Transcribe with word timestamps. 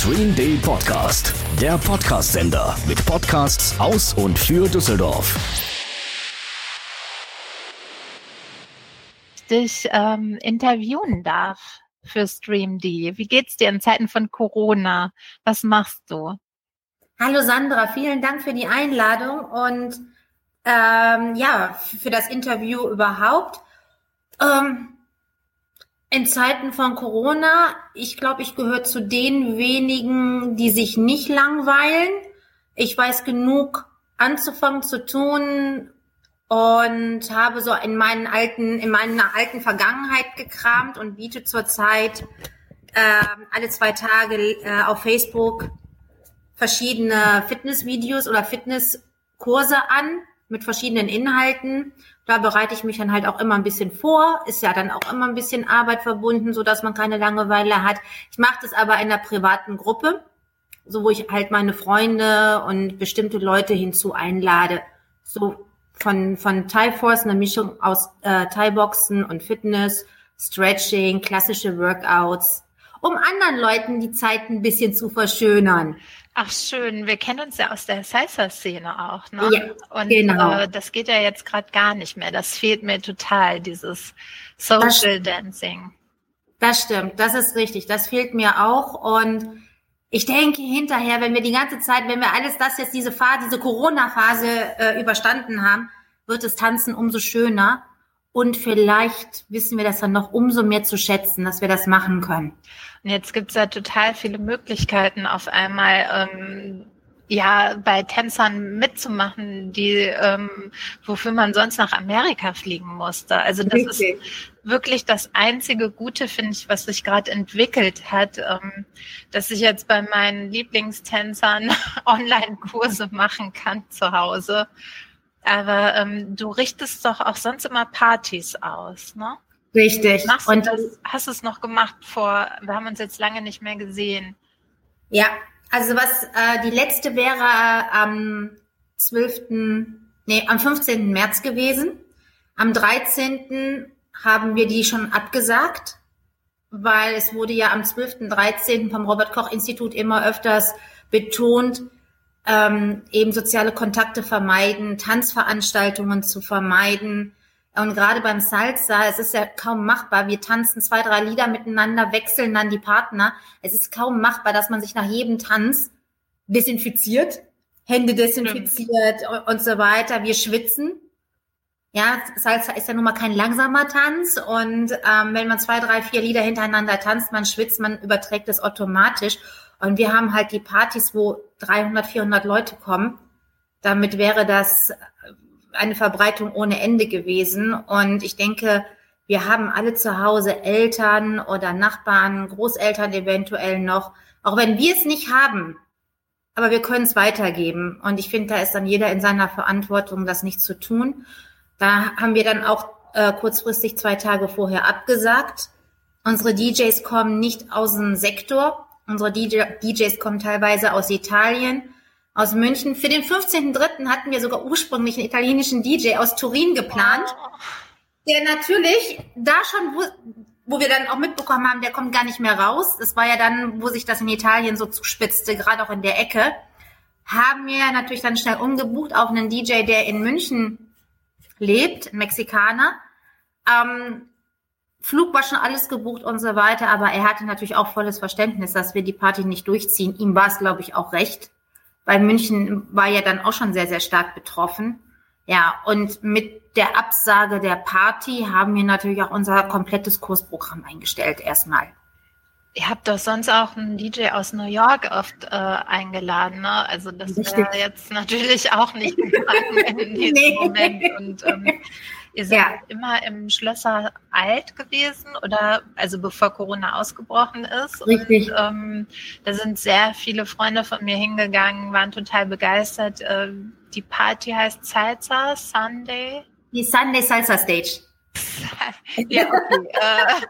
Stream 0.00 0.34
Day 0.34 0.58
Podcast, 0.62 1.34
der 1.60 1.76
Podcast-Sender 1.76 2.74
mit 2.88 3.04
Podcasts 3.04 3.78
aus 3.78 4.14
und 4.14 4.38
für 4.38 4.66
Düsseldorf. 4.66 5.36
Dich 9.50 9.86
ähm, 9.92 10.38
interviewen 10.40 11.22
darf 11.22 11.80
für 12.02 12.26
StreamD. 12.26 12.82
Wie 12.82 13.28
geht's 13.28 13.58
dir 13.58 13.68
in 13.68 13.82
Zeiten 13.82 14.08
von 14.08 14.30
Corona? 14.30 15.12
Was 15.44 15.64
machst 15.64 16.00
du? 16.08 16.34
Hallo 17.20 17.42
Sandra, 17.42 17.88
vielen 17.88 18.22
Dank 18.22 18.42
für 18.42 18.54
die 18.54 18.66
Einladung 18.66 19.44
und 19.44 19.96
ähm, 20.64 21.34
ja, 21.34 21.74
für 21.74 22.08
das 22.08 22.30
Interview 22.30 22.88
überhaupt. 22.88 23.60
Ähm, 24.40 24.96
in 26.10 26.26
Zeiten 26.26 26.72
von 26.72 26.96
Corona, 26.96 27.74
ich 27.94 28.16
glaube, 28.16 28.42
ich 28.42 28.56
gehöre 28.56 28.82
zu 28.82 29.00
den 29.00 29.56
wenigen, 29.56 30.56
die 30.56 30.70
sich 30.70 30.96
nicht 30.96 31.28
langweilen. 31.28 32.10
Ich 32.74 32.98
weiß 32.98 33.24
genug 33.24 33.86
anzufangen 34.16 34.82
zu 34.82 35.06
tun 35.06 35.90
und 36.48 37.30
habe 37.30 37.62
so 37.62 37.72
in 37.74 37.96
meinen 37.96 38.26
alten, 38.26 38.80
in 38.80 38.90
meiner 38.90 39.36
alten 39.36 39.60
Vergangenheit 39.60 40.34
gekramt 40.36 40.98
und 40.98 41.14
biete 41.14 41.44
zurzeit 41.44 42.24
äh, 42.92 43.24
alle 43.52 43.68
zwei 43.68 43.92
Tage 43.92 44.36
äh, 44.64 44.82
auf 44.82 45.02
Facebook 45.02 45.70
verschiedene 46.56 47.44
Fitnessvideos 47.46 48.26
oder 48.26 48.42
Fitnesskurse 48.42 49.76
an 49.88 50.18
mit 50.48 50.64
verschiedenen 50.64 51.08
Inhalten. 51.08 51.92
Da 52.30 52.38
bereite 52.38 52.74
ich 52.74 52.84
mich 52.84 52.96
dann 52.96 53.10
halt 53.10 53.26
auch 53.26 53.40
immer 53.40 53.56
ein 53.56 53.64
bisschen 53.64 53.90
vor. 53.90 54.38
Ist 54.46 54.62
ja 54.62 54.72
dann 54.72 54.92
auch 54.92 55.12
immer 55.12 55.26
ein 55.26 55.34
bisschen 55.34 55.66
Arbeit 55.66 56.02
verbunden, 56.02 56.54
so 56.54 56.62
dass 56.62 56.84
man 56.84 56.94
keine 56.94 57.16
Langeweile 57.16 57.82
hat. 57.82 57.96
Ich 58.30 58.38
mache 58.38 58.60
das 58.62 58.72
aber 58.72 58.94
in 58.94 59.10
einer 59.10 59.18
privaten 59.18 59.76
Gruppe, 59.76 60.22
so 60.86 61.02
wo 61.02 61.10
ich 61.10 61.26
halt 61.28 61.50
meine 61.50 61.72
Freunde 61.72 62.62
und 62.62 63.00
bestimmte 63.00 63.38
Leute 63.38 63.74
hinzu 63.74 64.12
einlade. 64.12 64.80
So 65.24 65.66
von, 65.92 66.36
von 66.36 66.68
Thai 66.68 66.92
Force, 66.92 67.24
eine 67.24 67.34
Mischung 67.34 67.82
aus 67.82 68.10
äh, 68.20 68.46
Thai-Boxen 68.46 69.24
und 69.24 69.42
Fitness, 69.42 70.06
Stretching, 70.38 71.22
klassische 71.22 71.76
Workouts, 71.78 72.62
um 73.00 73.16
anderen 73.16 73.58
Leuten 73.58 74.00
die 74.00 74.12
Zeit 74.12 74.48
ein 74.50 74.62
bisschen 74.62 74.94
zu 74.94 75.08
verschönern. 75.08 75.96
Ach 76.34 76.50
schön, 76.50 77.06
wir 77.06 77.16
kennen 77.16 77.40
uns 77.40 77.58
ja 77.58 77.72
aus 77.72 77.86
der 77.86 78.04
Salsa-Szene 78.04 79.12
auch, 79.12 79.30
ne? 79.32 79.50
Ja, 79.52 80.00
Und 80.00 80.08
genau. 80.08 80.60
äh, 80.60 80.68
das 80.68 80.92
geht 80.92 81.08
ja 81.08 81.20
jetzt 81.20 81.44
gerade 81.44 81.70
gar 81.72 81.94
nicht 81.94 82.16
mehr. 82.16 82.30
Das 82.30 82.56
fehlt 82.56 82.82
mir 82.82 83.02
total, 83.02 83.60
dieses 83.60 84.14
Social 84.56 85.20
Dancing. 85.20 85.92
Das 86.60 86.82
stimmt, 86.82 87.18
das 87.18 87.34
ist 87.34 87.56
richtig. 87.56 87.86
Das 87.86 88.08
fehlt 88.08 88.32
mir 88.34 88.64
auch. 88.64 88.94
Und 88.94 89.64
ich 90.10 90.26
denke 90.26 90.62
hinterher, 90.62 91.20
wenn 91.20 91.34
wir 91.34 91.42
die 91.42 91.52
ganze 91.52 91.80
Zeit, 91.80 92.06
wenn 92.06 92.20
wir 92.20 92.32
alles 92.32 92.58
das 92.58 92.78
jetzt, 92.78 92.94
diese 92.94 93.12
Phase, 93.12 93.46
diese 93.46 93.58
Corona-Phase 93.58 94.46
äh, 94.78 95.00
überstanden 95.00 95.62
haben, 95.62 95.90
wird 96.26 96.44
das 96.44 96.54
Tanzen 96.54 96.94
umso 96.94 97.18
schöner. 97.18 97.82
Und 98.32 98.56
vielleicht 98.56 99.46
wissen 99.48 99.76
wir 99.76 99.84
das 99.84 100.00
dann 100.00 100.12
noch 100.12 100.32
umso 100.32 100.62
mehr 100.62 100.84
zu 100.84 100.96
schätzen, 100.96 101.44
dass 101.44 101.60
wir 101.60 101.68
das 101.68 101.86
machen 101.86 102.20
können. 102.20 102.52
Und 103.02 103.10
jetzt 103.10 103.32
gibt's 103.32 103.54
ja 103.54 103.66
total 103.66 104.14
viele 104.14 104.38
Möglichkeiten 104.38 105.26
auf 105.26 105.48
einmal. 105.48 106.28
Ähm, 106.32 106.86
ja, 107.30 107.76
bei 107.76 108.02
Tänzern 108.02 108.78
mitzumachen, 108.78 109.72
die 109.72 109.92
ähm, 109.92 110.50
wofür 111.04 111.30
man 111.30 111.54
sonst 111.54 111.78
nach 111.78 111.92
Amerika 111.92 112.54
fliegen 112.54 112.88
musste. 112.96 113.40
Also 113.40 113.62
das 113.62 113.72
Richtig. 113.72 114.20
ist 114.20 114.52
wirklich 114.64 115.04
das 115.04 115.30
einzige 115.32 115.92
Gute, 115.92 116.26
finde 116.26 116.50
ich, 116.52 116.68
was 116.68 116.86
sich 116.86 117.04
gerade 117.04 117.30
entwickelt 117.30 118.10
hat, 118.10 118.38
ähm, 118.38 118.84
dass 119.30 119.52
ich 119.52 119.60
jetzt 119.60 119.86
bei 119.86 120.02
meinen 120.02 120.50
Lieblingstänzern 120.50 121.70
Online-Kurse 122.04 123.08
machen 123.12 123.52
kann 123.52 123.84
zu 123.90 124.10
Hause. 124.10 124.66
Aber 125.44 125.94
ähm, 125.94 126.34
du 126.34 126.50
richtest 126.50 127.04
doch 127.04 127.20
auch 127.20 127.36
sonst 127.36 127.64
immer 127.64 127.86
Partys 127.86 128.56
aus, 128.56 129.14
ne? 129.14 129.36
Richtig. 129.74 130.26
Machst 130.26 130.48
du 130.48 130.52
Und 130.52 130.66
das, 130.66 130.98
hast 131.04 131.26
du 131.26 131.30
es 131.30 131.42
noch 131.42 131.60
gemacht 131.60 131.96
vor, 132.02 132.48
wir 132.62 132.74
haben 132.74 132.86
uns 132.86 132.98
jetzt 132.98 133.18
lange 133.18 133.40
nicht 133.42 133.62
mehr 133.62 133.76
gesehen. 133.76 134.36
Ja, 135.10 135.26
also 135.70 135.94
was 135.94 136.24
äh, 136.24 136.62
die 136.64 136.70
letzte 136.70 137.14
wäre 137.14 137.38
äh, 137.38 137.82
am 137.92 138.50
12., 138.96 139.42
nee, 140.26 140.44
am 140.48 140.58
15. 140.58 141.10
März 141.10 141.42
gewesen. 141.42 141.92
Am 142.56 142.72
13. 142.72 143.86
haben 144.12 144.56
wir 144.56 144.66
die 144.66 144.84
schon 144.84 145.12
abgesagt, 145.12 145.96
weil 146.70 147.14
es 147.14 147.32
wurde 147.32 147.52
ja 147.52 147.72
am 147.72 147.84
12., 147.84 148.28
13. 148.28 148.90
vom 148.90 149.06
Robert 149.06 149.32
Koch 149.32 149.50
Institut 149.50 149.94
immer 149.94 150.26
öfters 150.26 150.74
betont, 151.10 151.82
ähm, 152.46 153.02
eben 153.12 153.32
soziale 153.32 153.72
Kontakte 153.72 154.22
vermeiden, 154.22 154.98
Tanzveranstaltungen 154.98 156.22
zu 156.22 156.40
vermeiden. 156.40 157.34
Und 157.76 157.94
gerade 157.94 158.20
beim 158.20 158.40
Salsa, 158.40 159.06
es 159.06 159.18
ist 159.18 159.32
ja 159.32 159.46
kaum 159.46 159.86
machbar. 159.86 160.26
Wir 160.26 160.40
tanzen 160.40 160.82
zwei, 160.82 161.02
drei 161.02 161.22
Lieder 161.22 161.46
miteinander, 161.46 162.12
wechseln 162.12 162.52
dann 162.52 162.68
die 162.68 162.80
Partner. 162.80 163.32
Es 163.62 163.72
ist 163.72 163.92
kaum 163.92 164.20
machbar, 164.20 164.52
dass 164.52 164.70
man 164.70 164.80
sich 164.80 164.94
nach 164.94 165.04
jedem 165.04 165.38
Tanz 165.38 165.90
desinfiziert, 166.48 167.42
Hände 167.84 168.14
desinfiziert 168.14 169.22
und, 169.30 169.54
und 169.54 169.62
so 169.62 169.78
weiter. 169.78 170.24
Wir 170.24 170.34
schwitzen. 170.34 171.00
Ja, 171.92 172.20
Salsa 172.36 172.72
ist 172.72 172.88
ja 172.88 172.94
nun 172.94 173.04
mal 173.04 173.12
kein 173.12 173.32
langsamer 173.32 173.86
Tanz. 173.86 174.36
Und 174.36 174.92
ähm, 174.92 175.34
wenn 175.34 175.46
man 175.46 175.60
zwei, 175.60 175.78
drei, 175.78 176.02
vier 176.02 176.22
Lieder 176.22 176.40
hintereinander 176.40 176.98
tanzt, 176.98 177.30
man 177.30 177.44
schwitzt, 177.44 177.78
man 177.78 178.00
überträgt 178.00 178.48
es 178.48 178.60
automatisch. 178.60 179.38
Und 179.78 179.96
wir 179.96 180.12
haben 180.12 180.34
halt 180.34 180.50
die 180.50 180.60
Partys, 180.60 181.14
wo 181.14 181.40
300, 181.60 182.06
400 182.06 182.44
Leute 182.44 182.76
kommen. 182.76 183.18
Damit 183.80 184.18
wäre 184.18 184.44
das 184.44 184.92
eine 185.72 185.94
Verbreitung 185.94 186.52
ohne 186.52 186.80
Ende 186.80 187.06
gewesen. 187.06 187.74
Und 187.74 188.22
ich 188.22 188.36
denke, 188.36 188.84
wir 189.26 189.46
haben 189.46 189.68
alle 189.68 189.94
zu 189.94 190.18
Hause 190.18 190.62
Eltern 190.64 191.40
oder 191.40 191.72
Nachbarn, 191.72 192.48
Großeltern 192.48 193.12
eventuell 193.12 193.78
noch, 193.78 194.12
auch 194.42 194.56
wenn 194.56 194.78
wir 194.78 194.94
es 194.94 195.04
nicht 195.04 195.32
haben. 195.32 195.76
Aber 196.54 196.70
wir 196.70 196.82
können 196.82 197.04
es 197.04 197.16
weitergeben. 197.16 198.00
Und 198.02 198.18
ich 198.18 198.28
finde, 198.28 198.54
da 198.54 198.60
ist 198.60 198.72
dann 198.72 198.86
jeder 198.86 199.10
in 199.12 199.20
seiner 199.20 199.48
Verantwortung, 199.48 200.26
das 200.26 200.42
nicht 200.42 200.60
zu 200.60 200.78
tun. 200.78 201.26
Da 201.78 202.16
haben 202.16 202.34
wir 202.34 202.44
dann 202.44 202.64
auch 202.64 202.88
äh, 203.14 203.32
kurzfristig 203.32 203.96
zwei 203.96 204.16
Tage 204.16 204.48
vorher 204.48 204.88
abgesagt. 204.88 205.70
Unsere 206.24 206.54
DJs 206.54 207.02
kommen 207.02 207.38
nicht 207.38 207.72
aus 207.72 207.96
dem 207.96 208.16
Sektor. 208.16 208.88
Unsere 209.06 209.32
DJ, 209.32 209.62
DJs 209.82 210.18
kommen 210.18 210.38
teilweise 210.38 210.92
aus 210.92 211.08
Italien 211.10 211.89
aus 212.34 212.52
München. 212.52 212.94
Für 212.94 213.08
den 213.08 213.22
15.3. 213.22 214.08
hatten 214.08 214.30
wir 214.30 214.40
sogar 214.40 214.64
ursprünglich 214.64 215.16
einen 215.16 215.26
italienischen 215.26 215.82
DJ 215.82 216.16
aus 216.16 216.36
Turin 216.36 216.74
geplant, 216.74 217.34
der 218.26 218.44
natürlich 218.44 219.20
da 219.34 219.54
schon, 219.64 219.94
wo, 219.94 220.02
wo 220.66 220.80
wir 220.80 220.88
dann 220.88 221.08
auch 221.08 221.18
mitbekommen 221.18 221.68
haben, 221.68 221.80
der 221.80 221.92
kommt 221.92 222.14
gar 222.14 222.24
nicht 222.24 222.40
mehr 222.40 222.58
raus. 222.58 222.96
Das 222.98 223.16
war 223.16 223.26
ja 223.26 223.36
dann, 223.36 223.82
wo 223.82 223.88
sich 223.88 224.04
das 224.04 224.20
in 224.20 224.28
Italien 224.28 224.76
so 224.76 224.86
zuspitzte, 224.86 225.56
gerade 225.56 225.82
auch 225.82 225.90
in 225.90 226.02
der 226.02 226.20
Ecke. 226.20 226.52
Haben 227.24 227.66
wir 227.66 227.92
natürlich 227.92 228.22
dann 228.22 228.36
schnell 228.36 228.56
umgebucht 228.56 229.14
auf 229.14 229.30
einen 229.30 229.48
DJ, 229.48 229.84
der 229.84 230.06
in 230.06 230.20
München 230.20 230.94
lebt, 231.58 232.12
Mexikaner. 232.12 232.94
Ähm, 233.68 234.28
Flug 235.02 235.32
war 235.32 235.42
schon 235.42 235.58
alles 235.58 235.88
gebucht 235.88 236.22
und 236.24 236.40
so 236.40 236.54
weiter, 236.54 236.88
aber 236.88 237.10
er 237.10 237.24
hatte 237.24 237.44
natürlich 237.44 237.76
auch 237.76 237.92
volles 237.92 238.18
Verständnis, 238.18 238.72
dass 238.72 238.94
wir 238.94 239.02
die 239.02 239.12
Party 239.12 239.44
nicht 239.44 239.66
durchziehen. 239.66 240.16
Ihm 240.18 240.34
war 240.34 240.48
es, 240.48 240.58
glaube 240.58 240.82
ich, 240.82 240.94
auch 240.94 241.12
recht 241.12 241.50
weil 242.10 242.18
München 242.18 242.88
war 242.90 243.06
ja 243.06 243.20
dann 243.20 243.38
auch 243.38 243.52
schon 243.52 243.72
sehr, 243.72 243.86
sehr 243.86 244.00
stark 244.00 244.34
betroffen. 244.34 244.98
Ja, 245.46 245.74
und 245.84 246.24
mit 246.24 246.76
der 246.76 246.98
Absage 246.98 247.60
der 247.60 247.76
Party 247.76 248.48
haben 248.52 248.74
wir 248.74 248.82
natürlich 248.82 249.22
auch 249.22 249.30
unser 249.30 249.62
komplettes 249.62 250.20
Kursprogramm 250.20 250.84
eingestellt 250.84 251.38
erstmal. 251.38 251.86
Ihr 252.74 252.88
habt 252.88 253.06
doch 253.06 253.18
sonst 253.18 253.48
auch 253.48 253.76
einen 253.76 253.96
DJ 253.96 254.30
aus 254.30 254.52
New 254.52 254.66
York 254.66 255.08
oft 255.12 255.44
äh, 255.44 255.54
eingeladen, 255.54 256.62
ne? 256.62 256.88
Also 256.88 257.12
das 257.12 257.36
wäre 257.36 257.78
jetzt 257.78 258.10
natürlich 258.10 258.72
auch 258.72 258.92
nicht 258.94 259.16
gegangen 259.16 259.78
in 259.86 260.14
diesem 260.16 260.34
Nee. 260.34 260.56
Moment. 260.58 261.04
Und 261.16 261.46
ähm, 261.46 261.80
ihr 262.34 262.44
seid 262.46 262.58
Ja. 262.58 262.72
immer 262.88 263.22
im 263.26 263.50
Schlösser 263.50 264.12
alt 264.30 264.76
gewesen 264.76 265.36
oder 265.42 265.82
also 265.96 266.18
bevor 266.18 266.50
Corona 266.50 267.00
ausgebrochen 267.00 267.64
ist. 267.64 268.06
Richtig. 268.06 268.50
Und 268.50 268.56
ähm, 268.58 269.06
da 269.44 269.52
sind 269.52 269.78
sehr 269.78 270.14
viele 270.14 270.46
Freunde 270.46 270.84
von 270.84 271.04
mir 271.04 271.16
hingegangen, 271.16 271.92
waren 271.92 272.12
total 272.12 272.46
begeistert. 272.46 273.20
Ähm, 273.26 273.72
die 273.94 274.02
Party 274.02 274.52
heißt 274.52 274.84
Salsa 274.84 275.56
Sunday. 275.56 276.44
Die 276.72 276.84
Sunday 276.84 277.22
Salsa 277.22 277.58
Stage. 277.58 278.00
Ja, 279.28 279.42
okay. 279.48 279.88
äh, 279.92 280.40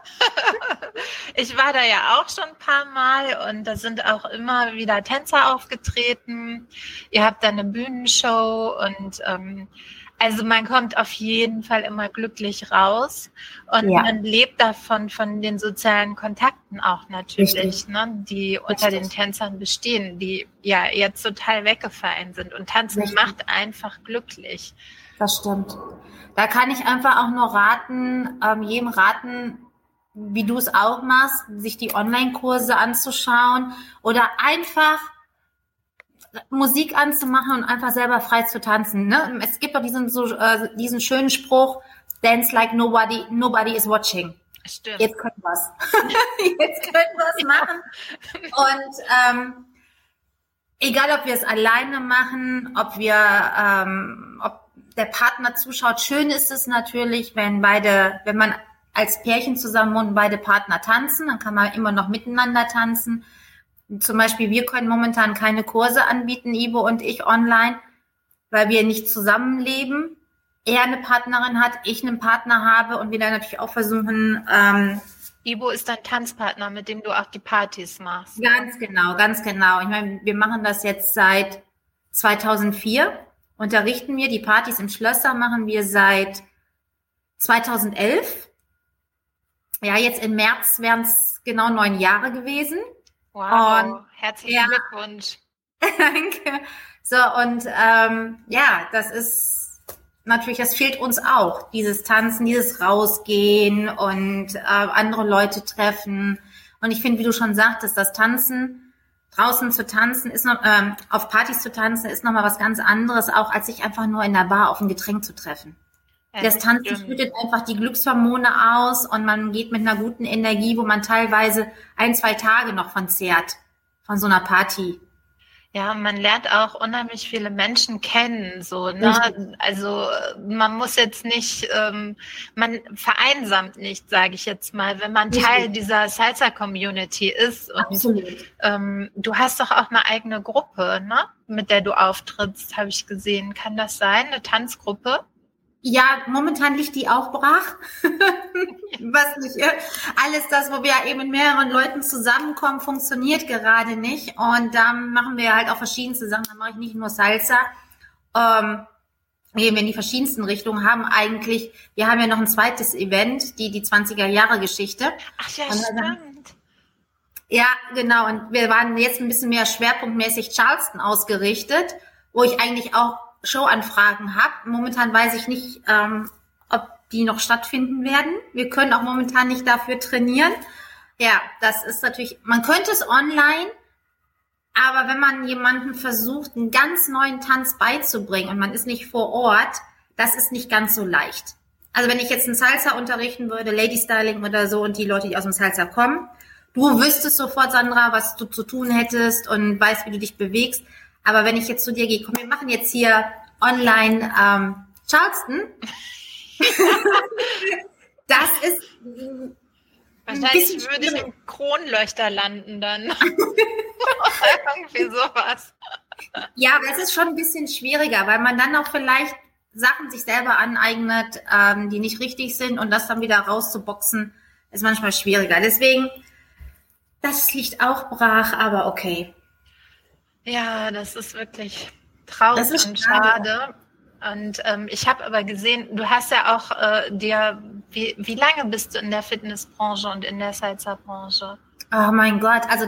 ich 1.41 1.57
war 1.57 1.73
da 1.73 1.83
ja 1.83 2.19
auch 2.19 2.29
schon 2.29 2.43
ein 2.43 2.55
paar 2.59 2.85
Mal 2.85 3.49
und 3.49 3.63
da 3.63 3.75
sind 3.75 4.05
auch 4.05 4.25
immer 4.25 4.73
wieder 4.73 5.03
Tänzer 5.03 5.55
aufgetreten. 5.55 6.67
Ihr 7.09 7.25
habt 7.25 7.43
da 7.43 7.49
eine 7.49 7.63
Bühnenshow 7.63 8.75
und 8.85 9.19
ähm, 9.25 9.67
Also 10.23 10.45
man 10.45 10.67
kommt 10.67 10.97
auf 10.97 11.11
jeden 11.13 11.63
Fall 11.63 11.81
immer 11.81 12.07
glücklich 12.07 12.71
raus 12.71 13.31
und 13.71 13.89
ja. 13.89 14.03
man 14.03 14.21
lebt 14.21 14.61
davon 14.61 15.09
von 15.09 15.41
den 15.41 15.57
sozialen 15.57 16.15
Kontakten 16.15 16.79
auch 16.79 17.09
natürlich, 17.09 17.87
ne, 17.87 18.23
die 18.29 18.57
Richtig. 18.57 18.69
unter 18.69 18.91
den 18.91 19.09
Tänzern 19.09 19.57
bestehen, 19.57 20.19
die 20.19 20.47
ja 20.61 20.83
jetzt 20.93 21.23
total 21.23 21.65
weggefallen 21.65 22.35
sind. 22.35 22.53
Und 22.53 22.69
Tanzen 22.69 23.01
Richtig. 23.01 23.19
macht 23.19 23.49
einfach 23.49 24.03
glücklich. 24.03 24.75
Das 25.17 25.37
stimmt. 25.37 25.75
Da 26.35 26.45
kann 26.45 26.69
ich 26.69 26.85
einfach 26.85 27.17
auch 27.17 27.31
nur 27.31 27.51
raten, 27.51 28.39
ähm, 28.45 28.61
jedem 28.61 28.89
raten, 28.89 29.57
wie 30.13 30.43
du 30.43 30.55
es 30.55 30.71
auch 30.71 31.01
machst, 31.01 31.45
sich 31.57 31.77
die 31.77 31.95
Online-Kurse 31.95 32.77
anzuschauen 32.77 33.73
oder 34.03 34.29
einfach 34.37 34.99
Musik 36.49 36.97
anzumachen 36.97 37.57
und 37.57 37.63
einfach 37.63 37.91
selber 37.91 38.21
frei 38.21 38.43
zu 38.43 38.61
tanzen. 38.61 39.07
Ne? 39.07 39.39
Es 39.41 39.59
gibt 39.59 39.75
doch 39.75 39.81
diesen, 39.81 40.09
so, 40.09 40.33
äh, 40.33 40.69
diesen 40.77 41.01
schönen 41.01 41.29
Spruch, 41.29 41.81
dance 42.21 42.53
like 42.55 42.73
nobody, 42.73 43.25
nobody 43.29 43.75
is 43.75 43.87
watching. 43.87 44.33
Stimmt. 44.65 44.99
Jetzt 44.99 45.17
können 45.17 45.33
wir's. 45.37 45.69
Jetzt 46.59 46.83
können 46.83 47.17
wir's 47.17 47.43
machen. 47.43 47.81
Und 48.43 49.03
ähm, 49.29 49.65
egal, 50.79 51.19
ob 51.19 51.25
wir 51.25 51.33
es 51.33 51.43
alleine 51.43 51.99
machen, 51.99 52.75
ob 52.77 52.97
wir, 52.97 53.15
ähm, 53.15 54.41
ob 54.43 54.61
der 54.95 55.05
Partner 55.05 55.55
zuschaut, 55.55 55.99
schön 56.01 56.29
ist 56.29 56.51
es 56.51 56.67
natürlich, 56.67 57.35
wenn 57.35 57.61
beide, 57.61 58.21
wenn 58.25 58.37
man 58.37 58.53
als 58.93 59.21
Pärchen 59.23 59.57
zusammen 59.57 59.95
und 59.95 60.15
beide 60.15 60.37
Partner 60.37 60.81
tanzen, 60.81 61.27
dann 61.27 61.39
kann 61.39 61.55
man 61.55 61.73
immer 61.73 61.91
noch 61.91 62.09
miteinander 62.09 62.67
tanzen. 62.67 63.25
Zum 63.99 64.17
Beispiel, 64.17 64.49
wir 64.49 64.65
können 64.65 64.87
momentan 64.87 65.33
keine 65.33 65.63
Kurse 65.63 66.05
anbieten, 66.05 66.53
Ivo 66.53 66.85
und 66.85 67.01
ich 67.01 67.25
online, 67.25 67.79
weil 68.49 68.69
wir 68.69 68.83
nicht 68.83 69.09
zusammenleben. 69.09 70.17
Er 70.65 70.83
eine 70.83 70.97
Partnerin 70.97 71.59
hat, 71.59 71.73
ich 71.83 72.03
einen 72.03 72.19
Partner 72.19 72.63
habe 72.65 72.97
und 72.97 73.11
wir 73.11 73.19
dann 73.19 73.33
natürlich 73.33 73.59
auch 73.59 73.73
versuchen. 73.73 74.47
Ähm, 74.49 75.01
Ivo 75.43 75.69
ist 75.71 75.89
dein 75.89 76.03
Tanzpartner, 76.03 76.69
mit 76.69 76.87
dem 76.87 77.01
du 77.01 77.11
auch 77.11 77.25
die 77.25 77.39
Partys 77.39 77.99
machst. 77.99 78.41
Ganz 78.41 78.77
genau, 78.77 79.17
ganz 79.17 79.43
genau. 79.43 79.81
Ich 79.81 79.87
meine, 79.87 80.21
wir 80.23 80.35
machen 80.35 80.63
das 80.63 80.83
jetzt 80.83 81.13
seit 81.13 81.63
2004. 82.11 83.11
Unterrichten 83.57 84.15
wir 84.17 84.29
die 84.29 84.39
Partys 84.39 84.79
im 84.79 84.89
Schlösser, 84.89 85.33
machen 85.33 85.67
wir 85.67 85.83
seit 85.83 86.43
2011. 87.37 88.49
Ja, 89.83 89.97
jetzt 89.97 90.23
im 90.23 90.35
März 90.35 90.79
wären 90.79 91.01
es 91.01 91.41
genau 91.43 91.69
neun 91.69 91.99
Jahre 91.99 92.31
gewesen. 92.31 92.77
Wow, 93.33 93.83
und, 93.83 94.05
herzlichen 94.15 94.55
ja, 94.55 94.65
Glückwunsch. 94.65 95.37
Danke. 95.79 96.65
So, 97.03 97.17
und 97.41 97.65
ähm, 97.65 98.43
ja, 98.47 98.87
das 98.91 99.11
ist 99.11 99.81
natürlich, 100.25 100.57
das 100.57 100.75
fehlt 100.75 100.99
uns 100.99 101.19
auch, 101.19 101.71
dieses 101.71 102.03
Tanzen, 102.03 102.45
dieses 102.45 102.81
Rausgehen 102.81 103.89
und 103.89 104.55
äh, 104.55 104.59
andere 104.59 105.27
Leute 105.27 105.63
treffen. 105.63 106.39
Und 106.81 106.91
ich 106.91 107.01
finde, 107.01 107.19
wie 107.19 107.23
du 107.23 107.33
schon 107.33 107.55
sagtest, 107.55 107.97
das 107.97 108.13
Tanzen, 108.13 108.93
draußen 109.35 109.71
zu 109.71 109.85
tanzen, 109.85 110.29
ist 110.29 110.45
noch, 110.45 110.61
ähm, 110.63 110.95
auf 111.09 111.29
Partys 111.29 111.61
zu 111.61 111.71
tanzen, 111.71 112.09
ist 112.09 112.23
nochmal 112.23 112.43
was 112.43 112.59
ganz 112.59 112.79
anderes, 112.79 113.29
auch 113.29 113.51
als 113.51 113.67
sich 113.67 113.83
einfach 113.83 114.07
nur 114.07 114.23
in 114.23 114.33
der 114.33 114.45
Bar 114.45 114.69
auf 114.69 114.81
ein 114.81 114.89
Getränk 114.89 115.23
zu 115.23 115.33
treffen. 115.33 115.75
Das 116.33 116.59
Tanzen 116.59 116.95
schüttet 116.95 117.33
einfach 117.41 117.65
die 117.65 117.75
Glückshormone 117.75 118.47
aus 118.77 119.05
und 119.05 119.25
man 119.25 119.51
geht 119.51 119.71
mit 119.71 119.81
einer 119.81 119.97
guten 119.97 120.25
Energie, 120.25 120.77
wo 120.77 120.83
man 120.83 121.01
teilweise 121.01 121.67
ein, 121.97 122.15
zwei 122.15 122.35
Tage 122.35 122.71
noch 122.71 122.91
von 122.91 123.09
zehrt, 123.09 123.57
von 124.03 124.17
so 124.17 124.27
einer 124.27 124.39
Party. 124.39 124.99
Ja, 125.73 125.93
man 125.93 126.17
lernt 126.17 126.51
auch 126.51 126.75
unheimlich 126.75 127.29
viele 127.29 127.49
Menschen 127.49 128.01
kennen, 128.01 128.61
so, 128.61 128.91
ne? 128.91 129.55
Also 129.59 130.05
man 130.45 130.75
muss 130.75 130.97
jetzt 130.97 131.23
nicht, 131.23 131.69
ähm, 131.73 132.17
man 132.55 132.79
vereinsamt 132.95 133.77
nicht, 133.77 134.09
sage 134.09 134.35
ich 134.35 134.45
jetzt 134.45 134.73
mal, 134.73 134.99
wenn 134.99 135.13
man 135.13 135.29
Richtig. 135.29 135.45
Teil 135.45 135.69
dieser 135.69 136.09
Salsa-Community 136.09 137.29
ist. 137.29 137.71
Und 137.71 137.85
Absolut. 137.85 138.23
Ähm, 138.61 139.11
du 139.15 139.35
hast 139.35 139.61
doch 139.61 139.71
auch 139.71 139.89
eine 139.89 140.05
eigene 140.05 140.41
Gruppe, 140.41 141.01
ne? 141.07 141.19
Mit 141.47 141.69
der 141.69 141.79
du 141.79 141.93
auftrittst, 141.93 142.75
habe 142.75 142.89
ich 142.89 143.07
gesehen. 143.07 143.53
Kann 143.53 143.77
das 143.77 143.97
sein? 143.97 144.27
Eine 144.27 144.41
Tanzgruppe? 144.41 145.21
Ja, 145.83 146.03
momentan 146.27 146.75
liegt 146.75 146.95
die 146.95 147.09
auch 147.09 147.31
brach. 147.31 147.75
Was 148.99 149.37
nicht, 149.37 149.55
alles 150.23 150.47
das, 150.49 150.71
wo 150.71 150.83
wir 150.83 150.93
eben 151.07 151.19
mit 151.19 151.29
mehreren 151.29 151.71
Leuten 151.71 152.03
zusammenkommen, 152.03 152.81
funktioniert 152.81 153.47
gerade 153.47 153.95
nicht. 153.95 154.37
Und 154.37 154.75
da 154.75 154.93
machen 154.93 155.37
wir 155.37 155.55
halt 155.55 155.69
auch 155.69 155.77
verschiedenste 155.77 156.29
Sachen. 156.29 156.45
Da 156.47 156.53
mache 156.53 156.71
ich 156.71 156.75
nicht 156.75 156.95
nur 156.95 157.09
Salsa. 157.09 157.57
Ähm, 158.35 158.85
gehen 159.55 159.73
wir 159.73 159.81
in 159.81 159.87
die 159.87 159.93
verschiedensten 159.93 160.43
Richtungen, 160.43 160.89
haben 160.89 161.03
eigentlich, 161.03 161.71
wir 161.95 162.07
haben 162.07 162.19
ja 162.19 162.27
noch 162.27 162.37
ein 162.37 162.47
zweites 162.47 162.93
Event, 162.93 163.59
die, 163.59 163.71
die 163.71 163.81
20er 163.81 164.27
Jahre 164.27 164.59
Geschichte. 164.59 165.11
Ach 165.37 165.49
ja, 165.57 165.65
stimmt. 165.65 166.55
Ja, 167.49 167.65
genau. 167.93 168.27
Und 168.27 168.51
wir 168.51 168.69
waren 168.69 168.97
jetzt 168.97 169.19
ein 169.19 169.27
bisschen 169.27 169.49
mehr 169.49 169.65
schwerpunktmäßig 169.65 170.51
Charleston 170.51 171.01
ausgerichtet, 171.01 171.95
wo 172.31 172.43
ich 172.43 172.61
eigentlich 172.61 172.95
auch 172.95 173.17
Showanfragen 173.43 174.35
habe. 174.35 174.53
Momentan 174.65 175.13
weiß 175.13 175.33
ich 175.35 175.47
nicht, 175.47 175.81
ähm, 175.87 176.29
ob 176.69 176.87
die 177.11 177.23
noch 177.23 177.39
stattfinden 177.39 178.03
werden. 178.03 178.33
Wir 178.53 178.69
können 178.69 178.93
auch 178.93 179.01
momentan 179.01 179.47
nicht 179.47 179.67
dafür 179.67 179.99
trainieren. 179.99 180.51
Ja, 181.17 181.41
das 181.59 181.83
ist 181.83 182.01
natürlich, 182.03 182.39
man 182.43 182.61
könnte 182.61 182.91
es 182.91 183.07
online, 183.07 183.69
aber 184.73 185.07
wenn 185.09 185.19
man 185.19 185.47
jemanden 185.47 185.93
versucht, 185.93 186.55
einen 186.55 186.71
ganz 186.71 187.07
neuen 187.07 187.41
Tanz 187.41 187.77
beizubringen 187.77 188.49
und 188.49 188.59
man 188.59 188.73
ist 188.73 188.87
nicht 188.87 189.07
vor 189.07 189.29
Ort, 189.29 189.81
das 190.15 190.35
ist 190.35 190.51
nicht 190.51 190.69
ganz 190.69 190.95
so 190.95 191.05
leicht. 191.05 191.55
Also 191.93 192.09
wenn 192.09 192.19
ich 192.19 192.29
jetzt 192.29 192.45
einen 192.45 192.55
Salsa 192.55 192.97
unterrichten 192.97 193.49
würde, 193.49 193.71
Lady 193.71 193.97
Styling 193.97 194.43
oder 194.43 194.67
so 194.67 194.81
und 194.81 194.97
die 194.97 195.05
Leute, 195.05 195.27
die 195.27 195.35
aus 195.35 195.43
dem 195.43 195.51
Salsa 195.51 195.85
kommen, 195.85 196.27
du 196.73 196.99
wüsstest 196.99 197.35
sofort, 197.35 197.73
Sandra, 197.73 198.13
was 198.13 198.37
du 198.37 198.45
zu 198.45 198.63
tun 198.63 198.89
hättest 198.89 199.49
und 199.49 199.79
weißt, 199.79 200.05
wie 200.05 200.11
du 200.11 200.19
dich 200.19 200.37
bewegst. 200.37 200.83
Aber 201.23 201.45
wenn 201.45 201.57
ich 201.57 201.67
jetzt 201.67 201.83
zu 201.83 201.93
dir 201.93 202.07
gehe, 202.07 202.23
komm, 202.23 202.35
wir 202.37 202.47
machen 202.47 202.69
jetzt 202.69 202.91
hier 202.91 203.25
online 203.61 204.33
ähm, 204.39 204.75
Charleston. 205.07 205.63
das 208.27 208.49
ist 208.63 208.91
Wahrscheinlich 210.25 210.89
würde 210.89 211.05
ich 211.05 211.23
im 211.23 211.33
Kronleuchter 211.45 212.29
landen 212.29 212.79
dann. 212.81 213.03
Irgendwie 214.75 215.03
sowas. 215.03 215.73
Ja, 216.55 216.75
aber 216.75 216.85
es 216.91 217.03
ist 217.03 217.13
schon 217.13 217.29
ein 217.29 217.35
bisschen 217.35 217.67
schwieriger, 217.67 218.27
weil 218.27 218.39
man 218.39 218.57
dann 218.57 218.75
auch 218.75 218.87
vielleicht 218.87 219.35
Sachen 219.73 220.11
sich 220.11 220.23
selber 220.23 220.57
aneignet, 220.57 221.41
ähm, 221.51 221.89
die 221.89 221.99
nicht 221.99 222.19
richtig 222.19 222.57
sind 222.57 222.77
und 222.77 222.91
das 222.91 223.07
dann 223.07 223.21
wieder 223.21 223.39
rauszuboxen, 223.39 224.33
ist 224.71 224.83
manchmal 224.83 225.11
schwieriger. 225.11 225.59
Deswegen, 225.61 226.09
das 227.21 227.53
liegt 227.53 227.81
auch 227.81 228.09
brach, 228.09 228.53
aber 228.53 228.87
okay. 228.87 229.33
Ja, 230.43 230.91
das 230.91 231.15
ist 231.15 231.33
wirklich 231.33 231.91
traurig 232.25 232.87
und 232.87 232.99
schade. 232.99 233.75
Und 234.31 234.61
ähm, 234.65 234.87
ich 234.89 235.07
habe 235.07 235.25
aber 235.25 235.43
gesehen, 235.43 235.95
du 235.95 236.09
hast 236.09 236.31
ja 236.31 236.55
auch 236.55 236.71
äh, 236.71 237.11
dir, 237.11 237.61
wie, 237.89 238.15
wie 238.17 238.35
lange 238.35 238.69
bist 238.69 238.93
du 238.93 238.99
in 238.99 239.09
der 239.09 239.23
Fitnessbranche 239.23 240.09
und 240.09 240.23
in 240.23 240.37
der 240.37 240.53
Salsa-Branche? 240.53 241.57
Oh 241.93 242.11
mein 242.11 242.39
Gott, 242.39 242.61
also 242.69 242.85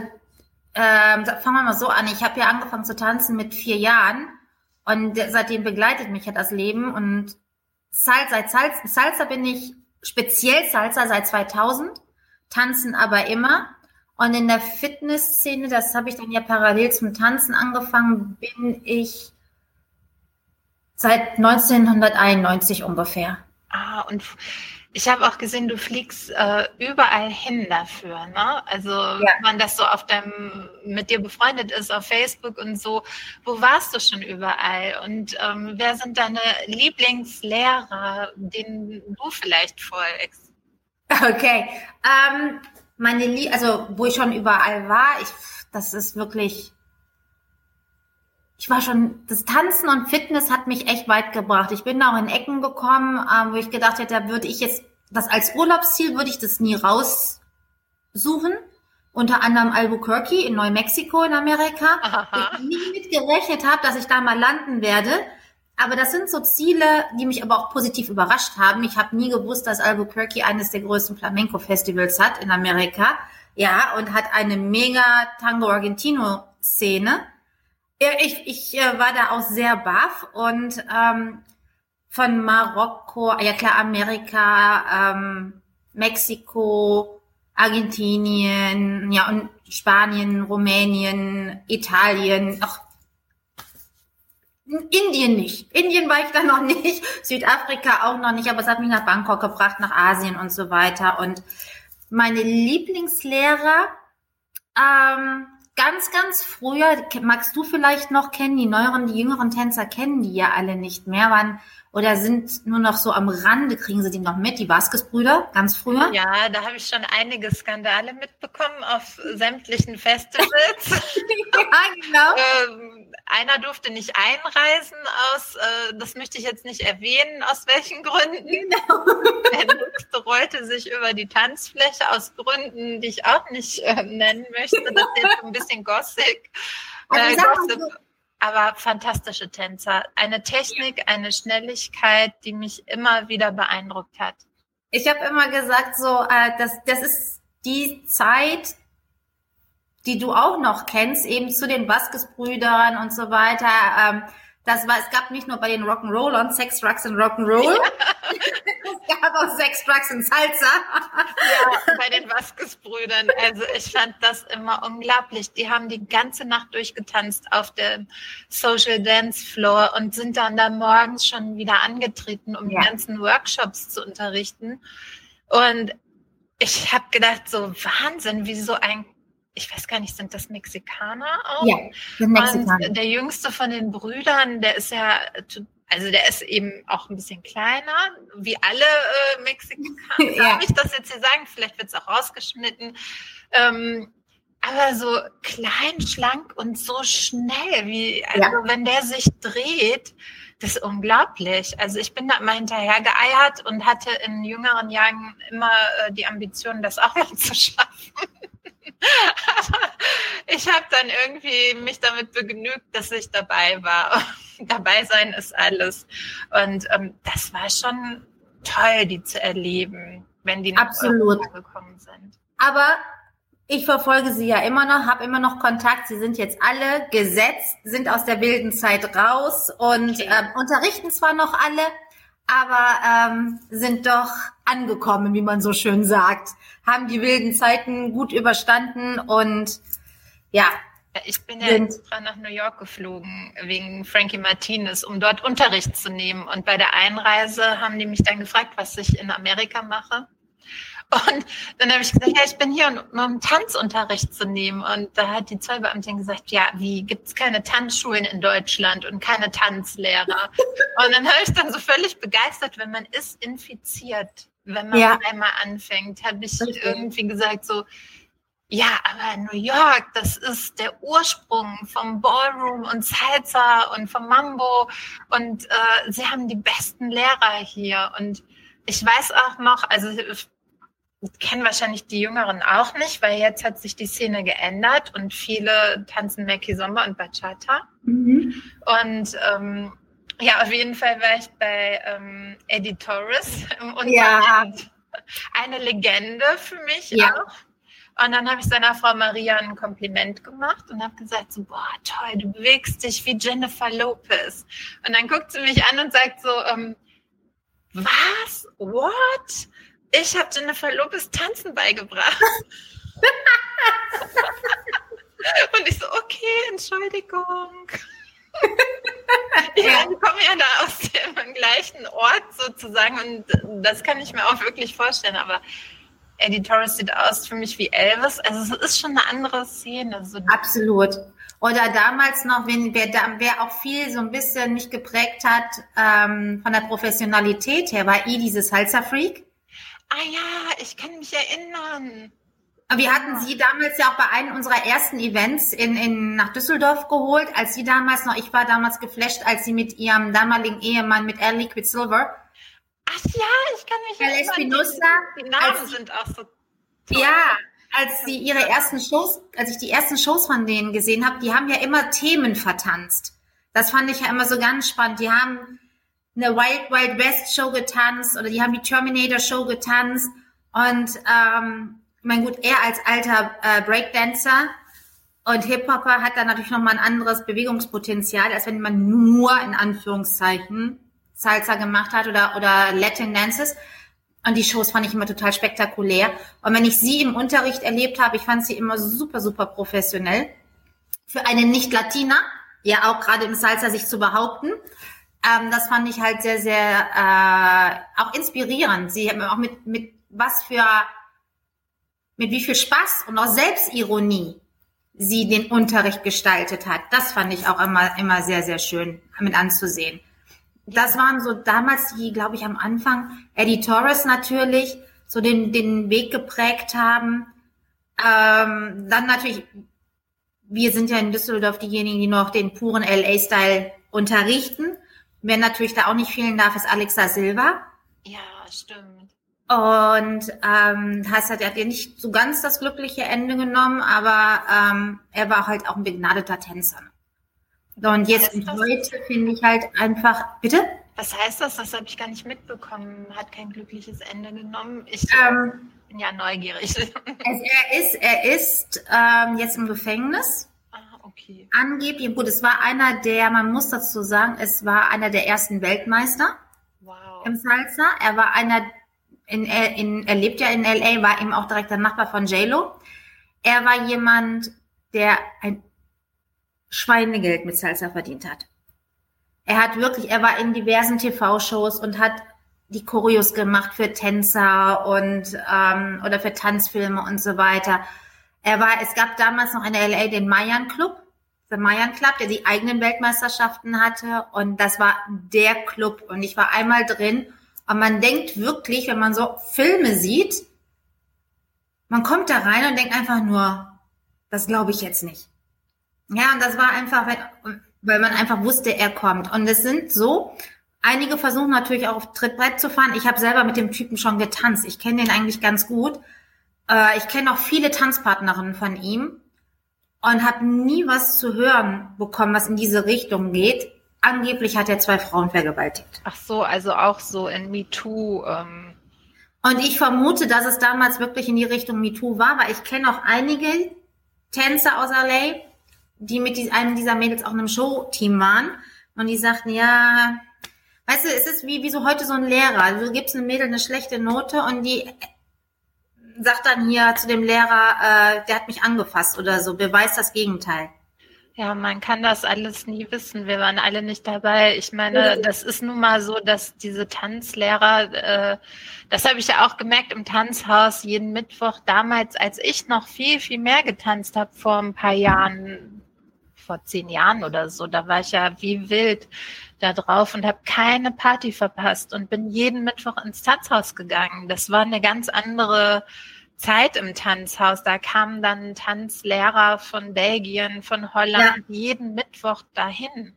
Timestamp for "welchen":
127.66-128.02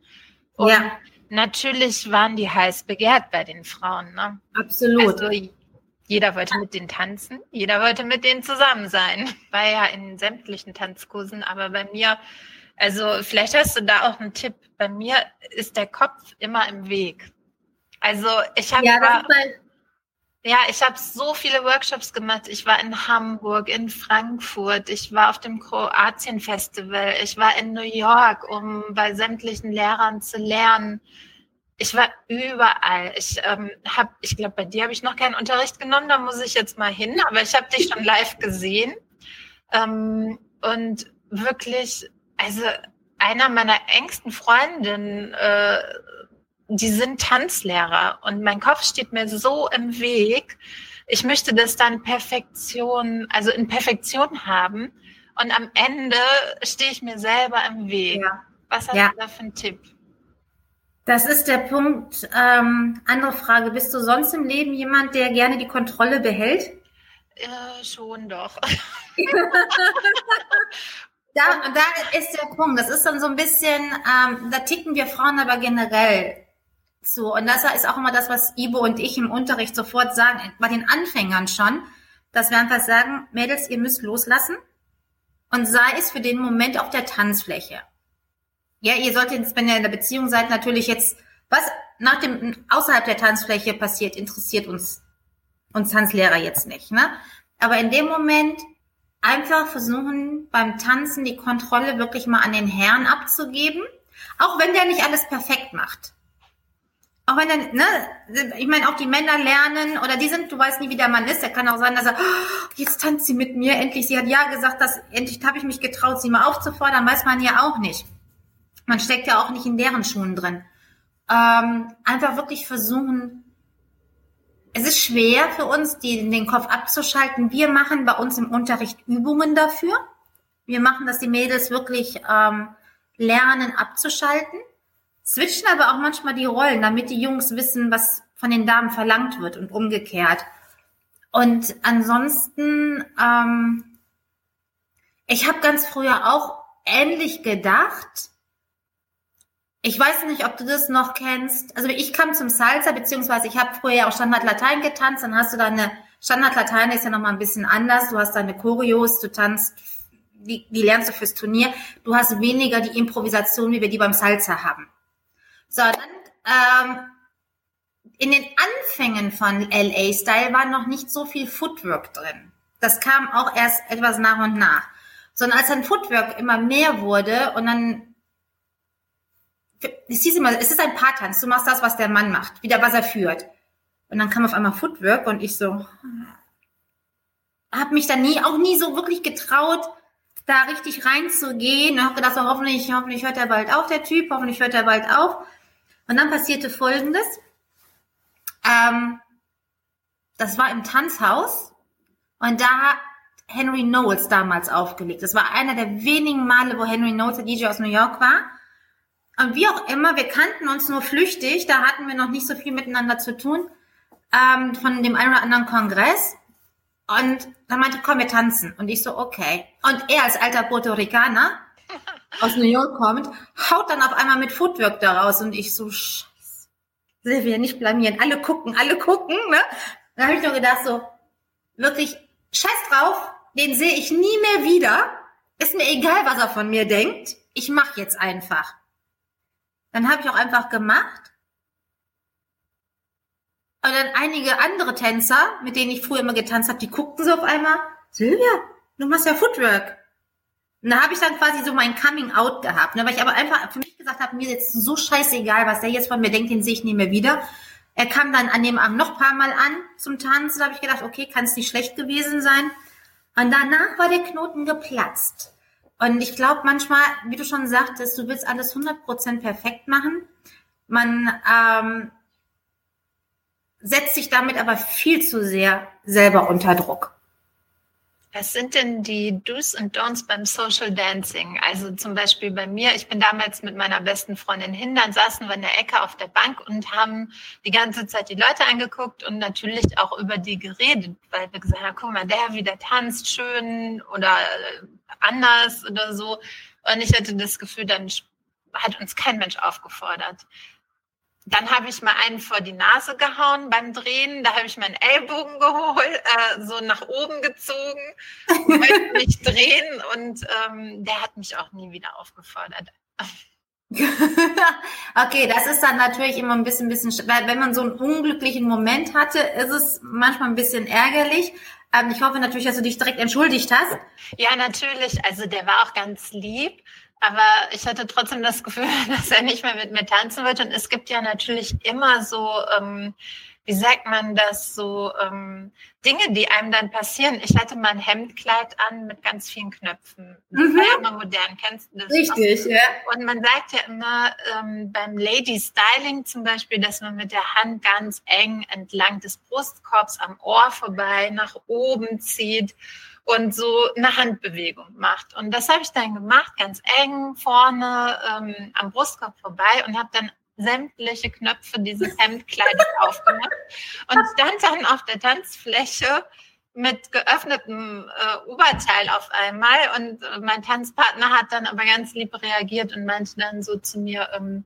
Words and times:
Und 0.54 0.68
ja. 0.70 0.92
natürlich 1.28 2.10
waren 2.10 2.36
die 2.36 2.48
heiß 2.50 2.84
begehrt 2.84 3.30
bei 3.30 3.44
den 3.44 3.64
Frauen. 3.64 4.14
Ne? 4.14 4.40
Absolut. 4.54 5.20
Also, 5.20 5.50
jeder 6.06 6.34
wollte 6.34 6.56
mit 6.58 6.72
denen 6.72 6.88
tanzen, 6.88 7.40
jeder 7.50 7.82
wollte 7.82 8.02
mit 8.02 8.24
denen 8.24 8.42
zusammen 8.42 8.88
sein. 8.88 9.28
War 9.50 9.70
ja 9.70 9.84
in 9.86 10.18
sämtlichen 10.18 10.72
Tanzkursen, 10.72 11.42
aber 11.42 11.68
bei 11.68 11.84
mir 11.92 12.18
also 12.78 13.22
vielleicht 13.22 13.54
hast 13.54 13.76
du 13.76 13.82
da 13.82 14.08
auch 14.08 14.20
einen 14.20 14.32
Tipp. 14.32 14.54
Bei 14.76 14.88
mir 14.88 15.16
ist 15.50 15.76
der 15.76 15.86
Kopf 15.86 16.32
immer 16.38 16.68
im 16.68 16.88
Weg. 16.88 17.32
Also 18.00 18.28
ich 18.54 18.72
habe 18.72 18.86
ja, 18.86 19.22
ja, 20.44 20.58
ich 20.70 20.80
habe 20.82 20.96
so 20.96 21.34
viele 21.34 21.64
Workshops 21.64 22.12
gemacht. 22.12 22.48
Ich 22.48 22.64
war 22.64 22.80
in 22.80 23.08
Hamburg, 23.08 23.68
in 23.68 23.88
Frankfurt, 23.88 24.88
ich 24.88 25.12
war 25.12 25.30
auf 25.30 25.40
dem 25.40 25.58
Kroatien 25.58 26.38
Festival, 26.38 27.14
ich 27.22 27.36
war 27.36 27.58
in 27.58 27.72
New 27.72 27.82
York, 27.82 28.48
um 28.48 28.84
bei 28.90 29.14
sämtlichen 29.14 29.72
Lehrern 29.72 30.22
zu 30.22 30.38
lernen. 30.38 31.00
Ich 31.76 31.94
war 31.94 32.08
überall. 32.28 33.12
Ich 33.16 33.40
ähm, 33.44 33.70
habe, 33.86 34.10
ich 34.20 34.36
glaube, 34.36 34.54
bei 34.56 34.64
dir 34.64 34.84
habe 34.84 34.92
ich 34.92 35.02
noch 35.02 35.16
keinen 35.16 35.34
Unterricht 35.34 35.78
genommen. 35.80 36.08
Da 36.08 36.18
muss 36.18 36.40
ich 36.40 36.54
jetzt 36.54 36.78
mal 36.78 36.92
hin. 36.92 37.20
Aber 37.28 37.42
ich 37.42 37.54
habe 37.54 37.68
dich 37.68 37.88
schon 37.92 38.02
live 38.02 38.38
gesehen 38.38 38.94
ähm, 39.72 40.38
und 40.60 41.12
wirklich 41.30 42.08
also 42.38 42.62
einer 43.18 43.48
meiner 43.48 43.76
engsten 43.96 44.32
Freundinnen, 44.32 45.34
äh, 45.34 45.82
die 46.68 46.90
sind 46.90 47.20
Tanzlehrer 47.20 48.20
und 48.22 48.42
mein 48.42 48.60
Kopf 48.60 48.82
steht 48.82 49.12
mir 49.12 49.28
so 49.28 49.68
im 49.68 49.98
Weg. 49.98 50.58
Ich 51.06 51.24
möchte 51.24 51.54
das 51.54 51.76
dann 51.76 52.02
Perfektion, 52.02 53.26
also 53.30 53.50
in 53.50 53.66
Perfektion 53.66 54.46
haben. 54.46 54.92
Und 55.40 55.56
am 55.56 55.70
Ende 55.74 56.16
stehe 56.62 56.90
ich 56.90 57.02
mir 57.02 57.18
selber 57.18 57.58
im 57.68 57.88
Weg. 57.88 58.20
Ja. 58.20 58.42
Was 58.68 58.88
hast 58.88 58.96
ja. 58.96 59.08
du 59.10 59.16
da 59.16 59.28
für 59.28 59.40
einen 59.40 59.54
Tipp? 59.54 59.80
Das 61.06 61.24
ist 61.24 61.44
der 61.44 61.58
Punkt. 61.58 62.28
Ähm, 62.36 63.00
andere 63.06 63.32
Frage. 63.32 63.70
Bist 63.70 63.94
du 63.94 64.00
sonst 64.00 64.34
im 64.34 64.44
Leben 64.44 64.74
jemand, 64.74 65.14
der 65.14 65.30
gerne 65.30 65.56
die 65.56 65.68
Kontrolle 65.68 66.20
behält? 66.20 66.70
Äh, 67.36 67.82
schon 67.82 68.28
doch. 68.28 68.58
Da, 71.34 71.42
da 71.72 72.18
ist 72.18 72.32
der 72.32 72.46
Punkt. 72.54 72.78
Das 72.80 72.88
ist 72.88 73.04
dann 73.04 73.20
so 73.20 73.26
ein 73.26 73.36
bisschen, 73.36 73.82
ähm, 73.82 74.50
da 74.50 74.60
ticken 74.60 74.94
wir 74.94 75.06
Frauen 75.06 75.38
aber 75.38 75.58
generell 75.58 76.46
zu. 77.02 77.32
Und 77.32 77.46
das 77.46 77.64
ist 77.74 77.88
auch 77.88 77.96
immer 77.96 78.12
das, 78.12 78.28
was 78.28 78.52
Ibo 78.56 78.78
und 78.78 78.98
ich 78.98 79.18
im 79.18 79.30
Unterricht 79.30 79.74
sofort 79.74 80.14
sagen, 80.14 80.52
bei 80.58 80.68
den 80.68 80.88
Anfängern 80.88 81.48
schon, 81.48 81.82
dass 82.32 82.50
wir 82.50 82.58
einfach 82.58 82.80
sagen, 82.80 83.28
Mädels, 83.32 83.70
ihr 83.70 83.78
müsst 83.78 84.02
loslassen. 84.02 84.56
Und 85.50 85.66
sei 85.66 85.96
es 85.96 86.10
für 86.10 86.20
den 86.20 86.38
Moment 86.38 86.78
auf 86.78 86.90
der 86.90 87.06
Tanzfläche. 87.06 87.80
Ja, 88.80 88.94
ihr 88.94 89.12
solltet, 89.12 89.56
wenn 89.56 89.68
ihr 89.68 89.76
in 89.76 89.82
der 89.82 89.90
Beziehung 89.90 90.28
seid, 90.28 90.50
natürlich 90.50 90.86
jetzt, 90.86 91.16
was 91.48 91.62
nach 91.98 92.20
dem, 92.20 92.64
außerhalb 92.68 93.04
der 93.04 93.16
Tanzfläche 93.16 93.74
passiert, 93.74 94.14
interessiert 94.14 94.66
uns, 94.66 95.02
uns 95.72 95.90
Tanzlehrer 95.90 96.36
jetzt 96.36 96.66
nicht, 96.66 96.92
ne? 96.92 97.10
Aber 97.58 97.78
in 97.78 97.90
dem 97.90 98.06
Moment 98.06 98.60
einfach 99.20 99.66
versuchen, 99.66 100.48
beim 100.50 100.78
Tanzen 100.78 101.24
die 101.24 101.36
Kontrolle 101.36 101.98
wirklich 101.98 102.26
mal 102.26 102.40
an 102.40 102.52
den 102.52 102.66
Herrn 102.66 103.06
abzugeben, 103.06 103.82
auch 104.38 104.58
wenn 104.58 104.72
der 104.72 104.86
nicht 104.86 105.04
alles 105.04 105.26
perfekt 105.28 105.72
macht. 105.72 106.14
Auch 107.26 107.36
wenn 107.36 107.48
dann, 107.48 107.74
ne, 107.74 107.84
ich 108.56 108.66
meine, 108.66 108.88
auch 108.88 108.96
die 108.96 109.06
Männer 109.06 109.36
lernen 109.36 109.98
oder 109.98 110.16
die 110.16 110.28
sind, 110.28 110.50
du 110.50 110.56
weißt 110.58 110.80
nie, 110.80 110.88
wie 110.88 110.96
der 110.96 111.10
Mann 111.10 111.26
ist. 111.26 111.42
Der 111.42 111.50
kann 111.50 111.68
auch 111.68 111.76
sein, 111.76 111.94
dass 111.94 112.06
er, 112.06 112.14
oh, 112.18 112.68
jetzt 112.76 113.02
tanzt 113.02 113.26
sie 113.26 113.34
mit 113.34 113.54
mir, 113.54 113.74
endlich, 113.74 114.08
sie 114.08 114.16
hat 114.16 114.26
ja 114.26 114.48
gesagt, 114.50 114.80
dass 114.80 114.98
endlich 115.10 115.44
habe 115.44 115.58
ich 115.58 115.64
mich 115.64 115.80
getraut, 115.80 116.22
sie 116.22 116.30
mal 116.30 116.44
aufzufordern, 116.44 117.06
weiß 117.06 117.26
man 117.26 117.42
ja 117.42 117.62
auch 117.62 117.78
nicht. 117.78 118.06
Man 118.86 118.98
steckt 118.98 119.26
ja 119.26 119.42
auch 119.42 119.50
nicht 119.50 119.66
in 119.66 119.76
deren 119.76 120.04
Schuhen 120.04 120.36
drin. 120.36 120.64
Ähm, 121.30 121.92
einfach 122.02 122.36
wirklich 122.36 122.66
versuchen, 122.66 123.47
es 124.72 124.86
ist 124.86 124.98
schwer 124.98 125.48
für 125.50 125.64
uns, 125.64 125.98
die, 125.98 126.28
den 126.28 126.46
Kopf 126.46 126.66
abzuschalten. 126.66 127.50
Wir 127.50 127.68
machen 127.68 128.04
bei 128.04 128.12
uns 128.12 128.38
im 128.38 128.50
Unterricht 128.50 128.98
Übungen 129.06 129.54
dafür. 129.54 129.94
Wir 130.66 130.80
machen, 130.80 131.06
dass 131.06 131.18
die 131.18 131.28
Mädels 131.28 131.70
wirklich 131.70 132.20
ähm, 132.28 132.68
lernen 133.16 133.74
abzuschalten, 133.76 134.60
switchen 135.24 135.66
aber 135.72 135.92
auch 135.92 135.98
manchmal 135.98 136.34
die 136.34 136.44
Rollen, 136.44 136.82
damit 136.82 137.10
die 137.10 137.20
Jungs 137.20 137.54
wissen, 137.56 137.90
was 137.90 138.22
von 138.34 138.50
den 138.50 138.66
Damen 138.66 138.90
verlangt 138.90 139.40
wird 139.40 139.56
und 139.56 139.72
umgekehrt. 139.72 140.44
Und 141.30 141.74
ansonsten, 141.82 143.04
ähm, 143.20 143.98
ich 145.26 145.48
habe 145.48 145.60
ganz 145.60 145.86
früher 145.86 146.32
auch 146.32 146.62
ähnlich 146.86 147.42
gedacht, 147.42 148.30
ich 149.82 149.98
weiß 149.98 150.24
nicht, 150.26 150.44
ob 150.44 150.56
du 150.56 150.64
das 150.64 150.88
noch 150.88 151.14
kennst. 151.14 151.76
Also 151.76 151.88
ich 151.88 152.12
kam 152.12 152.34
zum 152.34 152.48
Salsa, 152.48 152.92
beziehungsweise 152.92 153.46
ich 153.46 153.56
habe 153.56 153.76
früher 153.80 154.08
auch 154.08 154.12
Standard 154.12 154.44
Latein 154.44 154.80
getanzt. 154.80 155.22
Dann 155.22 155.36
hast 155.36 155.52
du 155.52 155.56
deine 155.56 155.90
Standard 156.20 156.56
Latein 156.56 156.90
ist 156.90 157.04
ja 157.04 157.10
noch 157.10 157.20
mal 157.20 157.28
ein 157.28 157.38
bisschen 157.38 157.64
anders. 157.64 158.10
Du 158.10 158.18
hast 158.18 158.34
deine 158.34 158.56
Choreos, 158.56 159.20
du 159.20 159.30
tanzt, 159.30 159.74
die, 160.32 160.66
die 160.70 160.82
lernst 160.82 161.08
du 161.08 161.12
fürs 161.12 161.34
Turnier. 161.34 161.72
Du 162.02 162.14
hast 162.14 162.40
weniger 162.40 162.80
die 162.80 162.98
Improvisation, 162.98 163.70
wie 163.70 163.80
wir 163.80 163.88
die 163.88 163.98
beim 163.98 164.12
Salsa 164.12 164.64
haben. 164.64 164.88
So, 165.68 165.82
dann 165.82 166.88
ähm, 166.88 166.98
in 168.18 168.32
den 168.32 168.44
Anfängen 168.44 169.30
von 169.30 169.60
LA 169.70 170.12
Style 170.12 170.52
war 170.52 170.64
noch 170.66 170.88
nicht 170.88 171.10
so 171.10 171.24
viel 171.24 171.46
Footwork 171.46 172.12
drin. 172.14 172.52
Das 172.80 173.00
kam 173.00 173.30
auch 173.30 173.54
erst 173.54 173.80
etwas 173.90 174.18
nach 174.18 174.42
und 174.42 174.56
nach. 174.56 174.88
Sondern 175.34 175.58
als 175.58 175.68
dann 175.68 175.84
Footwork 175.84 176.36
immer 176.38 176.58
mehr 176.58 177.00
wurde 177.00 177.52
und 177.54 177.66
dann 177.66 178.14
es 180.08 180.22
hieß 180.22 180.36
immer, 180.36 180.58
es 180.58 180.70
ist 180.70 180.80
ein 180.80 180.94
Paartanz, 180.94 181.40
du 181.40 181.46
machst 181.46 181.66
das, 181.66 181.82
was 181.82 181.96
der 181.96 182.08
Mann 182.08 182.30
macht, 182.30 182.62
wieder 182.62 182.82
was 182.82 182.94
er 182.94 183.02
führt. 183.02 183.46
Und 184.08 184.18
dann 184.18 184.30
kam 184.30 184.44
auf 184.44 184.54
einmal 184.54 184.72
Footwork 184.72 185.26
und 185.26 185.42
ich 185.42 185.56
so, 185.56 185.86
habe 187.72 187.94
mich 187.94 188.06
dann 188.06 188.22
nie, 188.22 188.42
auch 188.42 188.58
nie 188.58 188.78
so 188.78 188.96
wirklich 188.96 189.22
getraut, 189.22 189.86
da 190.46 190.62
richtig 190.62 191.04
reinzugehen 191.04 191.98
und 191.98 192.04
habe 192.04 192.14
gedacht, 192.14 192.34
so, 192.34 192.42
hoffentlich, 192.42 192.90
hoffentlich 192.92 193.24
hört 193.24 193.36
er 193.36 193.46
bald 193.46 193.72
auf, 193.74 193.86
der 193.86 194.02
Typ, 194.02 194.30
hoffentlich 194.30 194.60
hört 194.60 194.74
er 194.74 194.84
bald 194.84 195.04
auf. 195.10 195.36
Und 196.08 196.16
dann 196.16 196.30
passierte 196.30 196.70
Folgendes. 196.70 197.26
Ähm, 198.64 199.20
das 200.38 200.56
war 200.56 200.70
im 200.70 200.84
Tanzhaus 200.84 201.72
und 202.38 202.60
da 202.60 202.66
hat 202.66 202.98
Henry 203.46 203.82
Knowles 203.82 204.28
damals 204.28 204.68
aufgelegt. 204.70 205.22
Das 205.22 205.34
war 205.34 205.52
einer 205.52 205.74
der 205.74 206.02
wenigen 206.02 206.46
Male, 206.46 206.78
wo 206.78 206.84
Henry 206.84 207.12
Knowles, 207.12 207.36
der 207.36 207.44
DJ 207.44 207.66
aus 207.66 207.78
New 207.78 207.88
York 207.88 208.20
war. 208.20 208.44
Und 209.38 209.54
wie 209.54 209.68
auch 209.68 209.88
immer, 209.88 210.16
wir 210.16 210.26
kannten 210.28 210.68
uns 210.68 210.88
nur 210.88 211.00
flüchtig, 211.00 211.66
da 211.66 211.82
hatten 211.82 212.08
wir 212.08 212.14
noch 212.14 212.28
nicht 212.28 212.46
so 212.46 212.56
viel 212.56 212.72
miteinander 212.72 213.18
zu 213.18 213.36
tun, 213.36 213.70
ähm, 214.32 214.74
von 214.74 215.02
dem 215.02 215.14
einen 215.14 215.32
oder 215.32 215.42
anderen 215.42 215.66
Kongress. 215.66 216.36
Und 217.06 217.48
dann 217.68 217.80
meinte, 217.80 218.00
komm, 218.02 218.18
wir 218.18 218.26
tanzen. 218.26 218.74
Und 218.78 218.88
ich 218.88 219.02
so, 219.02 219.16
okay. 219.16 219.64
Und 219.82 220.04
er 220.08 220.24
als 220.24 220.36
alter 220.36 220.64
Puerto 220.64 220.92
Ricaner 220.92 221.58
aus 222.40 222.56
New 222.56 222.64
York 222.64 222.96
kommt, 222.96 223.28
haut 223.70 223.88
dann 223.88 224.02
auf 224.02 224.12
einmal 224.12 224.38
mit 224.38 224.52
Footwork 224.52 225.00
da 225.00 225.22
raus. 225.22 225.40
Und 225.40 225.54
ich 225.54 225.74
so, 225.74 225.88
scheiße. 225.88 226.68
Silvia, 227.22 227.58
nicht 227.58 227.78
blamieren. 227.78 228.20
Alle 228.20 228.40
gucken, 228.42 228.76
alle 228.76 228.98
gucken. 228.98 229.36
Ne? 229.50 229.58
Dann 230.16 230.26
habe 230.26 230.36
ich 230.36 230.42
nur 230.42 230.52
gedacht, 230.52 230.78
so, 230.84 231.00
wirklich, 231.76 232.16
scheiß 232.52 232.70
drauf, 232.90 233.30
den 233.54 233.74
sehe 233.74 233.94
ich 233.94 234.10
nie 234.10 234.18
mehr 234.18 234.64
wieder. 234.64 235.10
Ist 235.58 235.74
mir 235.74 235.88
egal, 235.88 236.24
was 236.24 236.38
er 236.38 236.48
von 236.48 236.68
mir 236.68 236.86
denkt. 236.86 237.36
Ich 237.54 237.68
mach 237.68 237.96
jetzt 237.96 238.20
einfach. 238.20 238.74
Dann 239.92 240.10
habe 240.10 240.22
ich 240.22 240.28
auch 240.28 240.34
einfach 240.34 240.68
gemacht. 240.68 241.32
Und 243.84 243.92
dann 243.92 244.08
einige 244.14 244.58
andere 244.60 244.94
Tänzer, 244.94 245.60
mit 245.62 245.76
denen 245.76 245.90
ich 245.90 246.04
früher 246.04 246.20
immer 246.20 246.34
getanzt 246.34 246.68
habe, 246.68 246.78
die 246.78 246.90
guckten 246.90 247.24
so 247.24 247.34
auf 247.34 247.44
einmal, 247.44 247.78
Silvia, 248.10 248.62
du 248.98 249.06
machst 249.06 249.26
ja 249.26 249.34
Footwork. 249.34 249.96
Und 250.82 250.90
da 250.90 251.02
habe 251.02 251.14
ich 251.14 251.20
dann 251.20 251.38
quasi 251.38 251.64
so 251.64 251.72
mein 251.72 251.94
Coming 251.96 252.32
Out 252.32 252.62
gehabt, 252.62 252.94
ne, 252.94 253.04
weil 253.04 253.14
ich 253.14 253.20
aber 253.20 253.32
einfach 253.32 253.72
für 253.72 253.78
mich 253.78 253.96
gesagt 253.96 254.20
habe, 254.20 254.36
mir 254.36 254.42
ist 254.42 254.50
jetzt 254.50 254.72
so 254.72 254.96
scheißegal, 254.96 255.66
was 255.66 255.80
der 255.80 255.90
jetzt 255.90 256.08
von 256.08 256.20
mir 256.20 256.30
denkt, 256.30 256.50
den 256.50 256.62
sehe 256.62 256.72
ich 256.72 256.84
nie 256.84 256.94
mehr 256.94 257.10
wieder. 257.10 257.42
Er 257.94 258.06
kam 258.06 258.32
dann 258.32 258.48
an 258.48 258.62
dem 258.62 258.78
Abend 258.78 258.96
noch 258.96 259.18
paar 259.18 259.34
Mal 259.34 259.52
an 259.52 259.76
zum 259.96 260.18
Tanzen, 260.18 260.60
da 260.60 260.66
habe 260.66 260.74
ich 260.74 260.80
gedacht, 260.80 261.02
okay, 261.02 261.26
kann 261.26 261.44
es 261.44 261.56
nicht 261.56 261.68
schlecht 261.68 261.96
gewesen 261.96 262.40
sein. 262.40 262.70
Und 263.34 263.50
danach 263.50 263.98
war 263.98 264.08
der 264.08 264.22
Knoten 264.22 264.66
geplatzt. 264.66 265.52
Und 266.00 266.20
ich 266.20 266.36
glaube 266.36 266.60
manchmal, 266.64 267.02
wie 267.26 267.36
du 267.36 267.44
schon 267.44 267.66
sagtest, 267.66 268.16
du 268.18 268.28
willst 268.28 268.46
alles 268.46 268.74
100% 268.74 269.40
perfekt 269.40 269.88
machen. 269.88 270.22
Man 270.86 271.32
ähm, 271.50 272.10
setzt 273.80 274.14
sich 274.14 274.28
damit 274.30 274.58
aber 274.58 274.76
viel 274.76 275.22
zu 275.26 275.44
sehr 275.44 275.86
selber 276.04 276.48
unter 276.48 276.74
Druck. 276.74 277.17
Was 278.38 278.52
sind 278.52 278.76
denn 278.76 279.02
die 279.02 279.42
Do's 279.42 279.74
und 279.74 279.98
Don'ts 279.98 280.24
beim 280.24 280.46
Social 280.46 280.92
Dancing? 280.92 281.58
Also 281.66 281.90
zum 281.90 282.14
Beispiel 282.14 282.52
bei 282.52 282.68
mir, 282.68 282.94
ich 282.94 283.08
bin 283.08 283.18
damals 283.18 283.64
mit 283.64 283.74
meiner 283.74 284.00
besten 284.00 284.36
Freundin 284.36 284.72
hin, 284.72 284.94
dann 284.94 285.12
saßen 285.12 285.48
wir 285.48 285.56
in 285.56 285.62
der 285.62 285.76
Ecke 285.80 286.00
auf 286.00 286.16
der 286.16 286.28
Bank 286.28 286.60
und 286.68 286.92
haben 286.92 287.32
die 287.66 287.72
ganze 287.72 288.06
Zeit 288.06 288.28
die 288.28 288.36
Leute 288.36 288.64
angeguckt 288.70 289.24
und 289.24 289.38
natürlich 289.38 289.98
auch 289.98 290.16
über 290.20 290.38
die 290.38 290.56
geredet, 290.56 291.16
weil 291.30 291.52
wir 291.52 291.58
gesagt 291.58 291.82
haben, 291.82 291.96
guck 291.96 292.12
mal, 292.12 292.28
der 292.28 292.52
wieder 292.52 292.78
tanzt 292.78 293.28
schön 293.28 294.02
oder 294.14 294.36
anders 295.18 295.84
oder 295.84 296.14
so. 296.14 296.38
Und 296.94 297.02
ich 297.02 297.12
hatte 297.18 297.34
das 297.34 297.58
Gefühl, 297.58 297.86
dann 297.86 298.08
hat 298.72 299.00
uns 299.00 299.16
kein 299.16 299.38
Mensch 299.38 299.56
aufgefordert. 299.56 300.46
Dann 301.50 301.70
habe 301.70 301.88
ich 301.88 302.02
mal 302.02 302.14
einen 302.26 302.40
vor 302.40 302.60
die 302.60 302.72
Nase 302.72 303.16
gehauen 303.16 303.70
beim 303.70 303.92
Drehen. 303.92 304.44
Da 304.44 304.54
habe 304.54 304.66
ich 304.66 304.76
meinen 304.76 304.94
Ellbogen 304.94 305.58
geholt, 305.58 306.22
äh, 306.24 306.62
so 306.62 306.80
nach 306.80 307.02
oben 307.08 307.40
gezogen, 307.42 308.00
wollte 308.46 309.12
mich 309.14 309.40
drehen 309.40 310.02
und 310.14 310.46
ähm, 310.66 311.04
der 311.04 311.22
hat 311.22 311.36
mich 311.36 311.56
auch 311.56 311.72
nie 311.72 311.90
wieder 311.90 312.18
aufgefordert. 312.18 312.88
okay, 313.90 315.46
das 315.46 315.66
ist 315.66 315.80
dann 315.82 315.96
natürlich 315.96 316.36
immer 316.36 316.52
ein 316.52 316.64
bisschen, 316.64 316.88
bisschen, 316.88 317.10
weil 317.26 317.46
wenn 317.46 317.58
man 317.58 317.72
so 317.72 317.80
einen 317.80 317.92
unglücklichen 317.92 318.68
Moment 318.68 319.14
hatte, 319.14 319.38
ist 319.38 319.70
es 319.70 320.00
manchmal 320.02 320.50
ein 320.50 320.54
bisschen 320.54 320.86
ärgerlich. 320.86 321.54
Ähm, 321.94 322.10
ich 322.10 322.20
hoffe 322.20 322.38
natürlich, 322.38 322.66
dass 322.66 322.76
du 322.76 322.82
dich 322.82 322.98
direkt 322.98 323.18
entschuldigt 323.18 323.72
hast. 323.72 323.96
Ja, 324.36 324.54
natürlich. 324.56 325.24
Also 325.24 325.46
der 325.46 325.66
war 325.66 325.84
auch 325.84 325.94
ganz 325.94 326.32
lieb. 326.32 326.82
Aber 327.20 327.42
ich 327.72 327.86
hatte 327.86 328.06
trotzdem 328.06 328.42
das 328.42 328.62
Gefühl, 328.62 328.86
dass 329.08 329.30
er 329.30 329.42
nicht 329.42 329.62
mehr 329.62 329.74
mit 329.74 329.92
mir 329.92 330.06
tanzen 330.06 330.44
wird. 330.44 330.60
Und 330.60 330.72
es 330.72 330.88
gibt 330.88 331.10
ja 331.10 331.20
natürlich 331.20 331.74
immer 331.84 332.24
so, 332.24 332.48
ähm, 332.78 333.14
wie 333.64 333.74
sagt 333.74 334.06
man 334.06 334.34
das, 334.34 334.74
so 334.74 335.12
ähm, 335.20 335.72
Dinge, 336.02 336.32
die 336.32 336.50
einem 336.50 336.72
dann 336.72 336.90
passieren. 336.90 337.38
Ich 337.44 337.54
hatte 337.54 337.76
mal 337.76 337.90
ein 337.90 337.98
Hemdkleid 337.98 338.74
an 338.88 339.06
mit 339.06 339.22
ganz 339.22 339.50
vielen 339.50 339.70
Knöpfen. 339.70 340.38
Das 340.50 340.68
mhm. 340.68 340.76
war 340.76 340.84
ja 340.86 340.98
immer 340.98 341.10
modern, 341.12 341.58
kennst 341.62 341.92
du 341.92 341.98
das? 341.98 342.10
Richtig, 342.10 342.62
auch? 342.62 342.70
ja. 342.70 342.80
Und 343.12 343.24
man 343.26 343.42
sagt 343.42 343.72
ja 343.72 343.80
immer 343.86 344.34
ähm, 344.58 344.90
beim 344.90 345.18
Lady 345.18 345.60
Styling 345.60 346.24
zum 346.24 346.44
Beispiel, 346.44 346.80
dass 346.80 347.02
man 347.02 347.16
mit 347.16 347.30
der 347.30 347.56
Hand 347.56 347.82
ganz 347.82 348.22
eng 348.24 348.64
entlang 348.70 349.20
des 349.20 349.36
Brustkorbs 349.36 350.18
am 350.20 350.38
Ohr 350.40 350.70
vorbei 350.70 351.28
nach 351.28 351.56
oben 351.66 352.20
zieht 352.20 352.74
und 353.28 353.54
so 353.54 353.92
eine 353.94 354.16
Handbewegung 354.16 354.86
macht. 354.96 355.36
Und 355.36 355.52
das 355.52 355.68
habe 355.68 355.82
ich 355.82 355.90
dann 355.90 356.14
gemacht, 356.14 356.52
ganz 356.56 356.80
eng 357.02 357.36
vorne 357.36 358.18
ähm, 358.30 358.72
am 358.74 358.90
Brustkorb 358.90 359.38
vorbei 359.38 359.84
und 359.86 359.98
habe 359.98 360.08
dann 360.12 360.32
sämtliche 360.56 361.30
Knöpfe 361.30 361.78
dieses 361.78 362.16
Hemdkleides 362.18 362.86
aufgemacht 363.00 363.52
und 364.10 364.26
stand 364.32 364.62
dann 364.62 364.86
auf 364.86 365.04
der 365.04 365.20
Tanzfläche 365.20 366.24
mit 366.72 367.12
geöffnetem 367.12 368.08
äh, 368.08 368.50
Oberteil 368.50 369.10
auf 369.10 369.28
einmal 369.30 369.78
und 369.96 370.22
äh, 370.22 370.38
mein 370.40 370.62
Tanzpartner 370.62 371.28
hat 371.28 371.52
dann 371.52 371.66
aber 371.66 371.84
ganz 371.84 372.14
lieb 372.14 372.34
reagiert 372.42 372.96
und 372.96 373.04
meinte 373.04 373.32
dann 373.36 373.62
so 373.62 373.76
zu 373.78 374.00
mir, 374.00 374.30
ähm, 374.32 374.64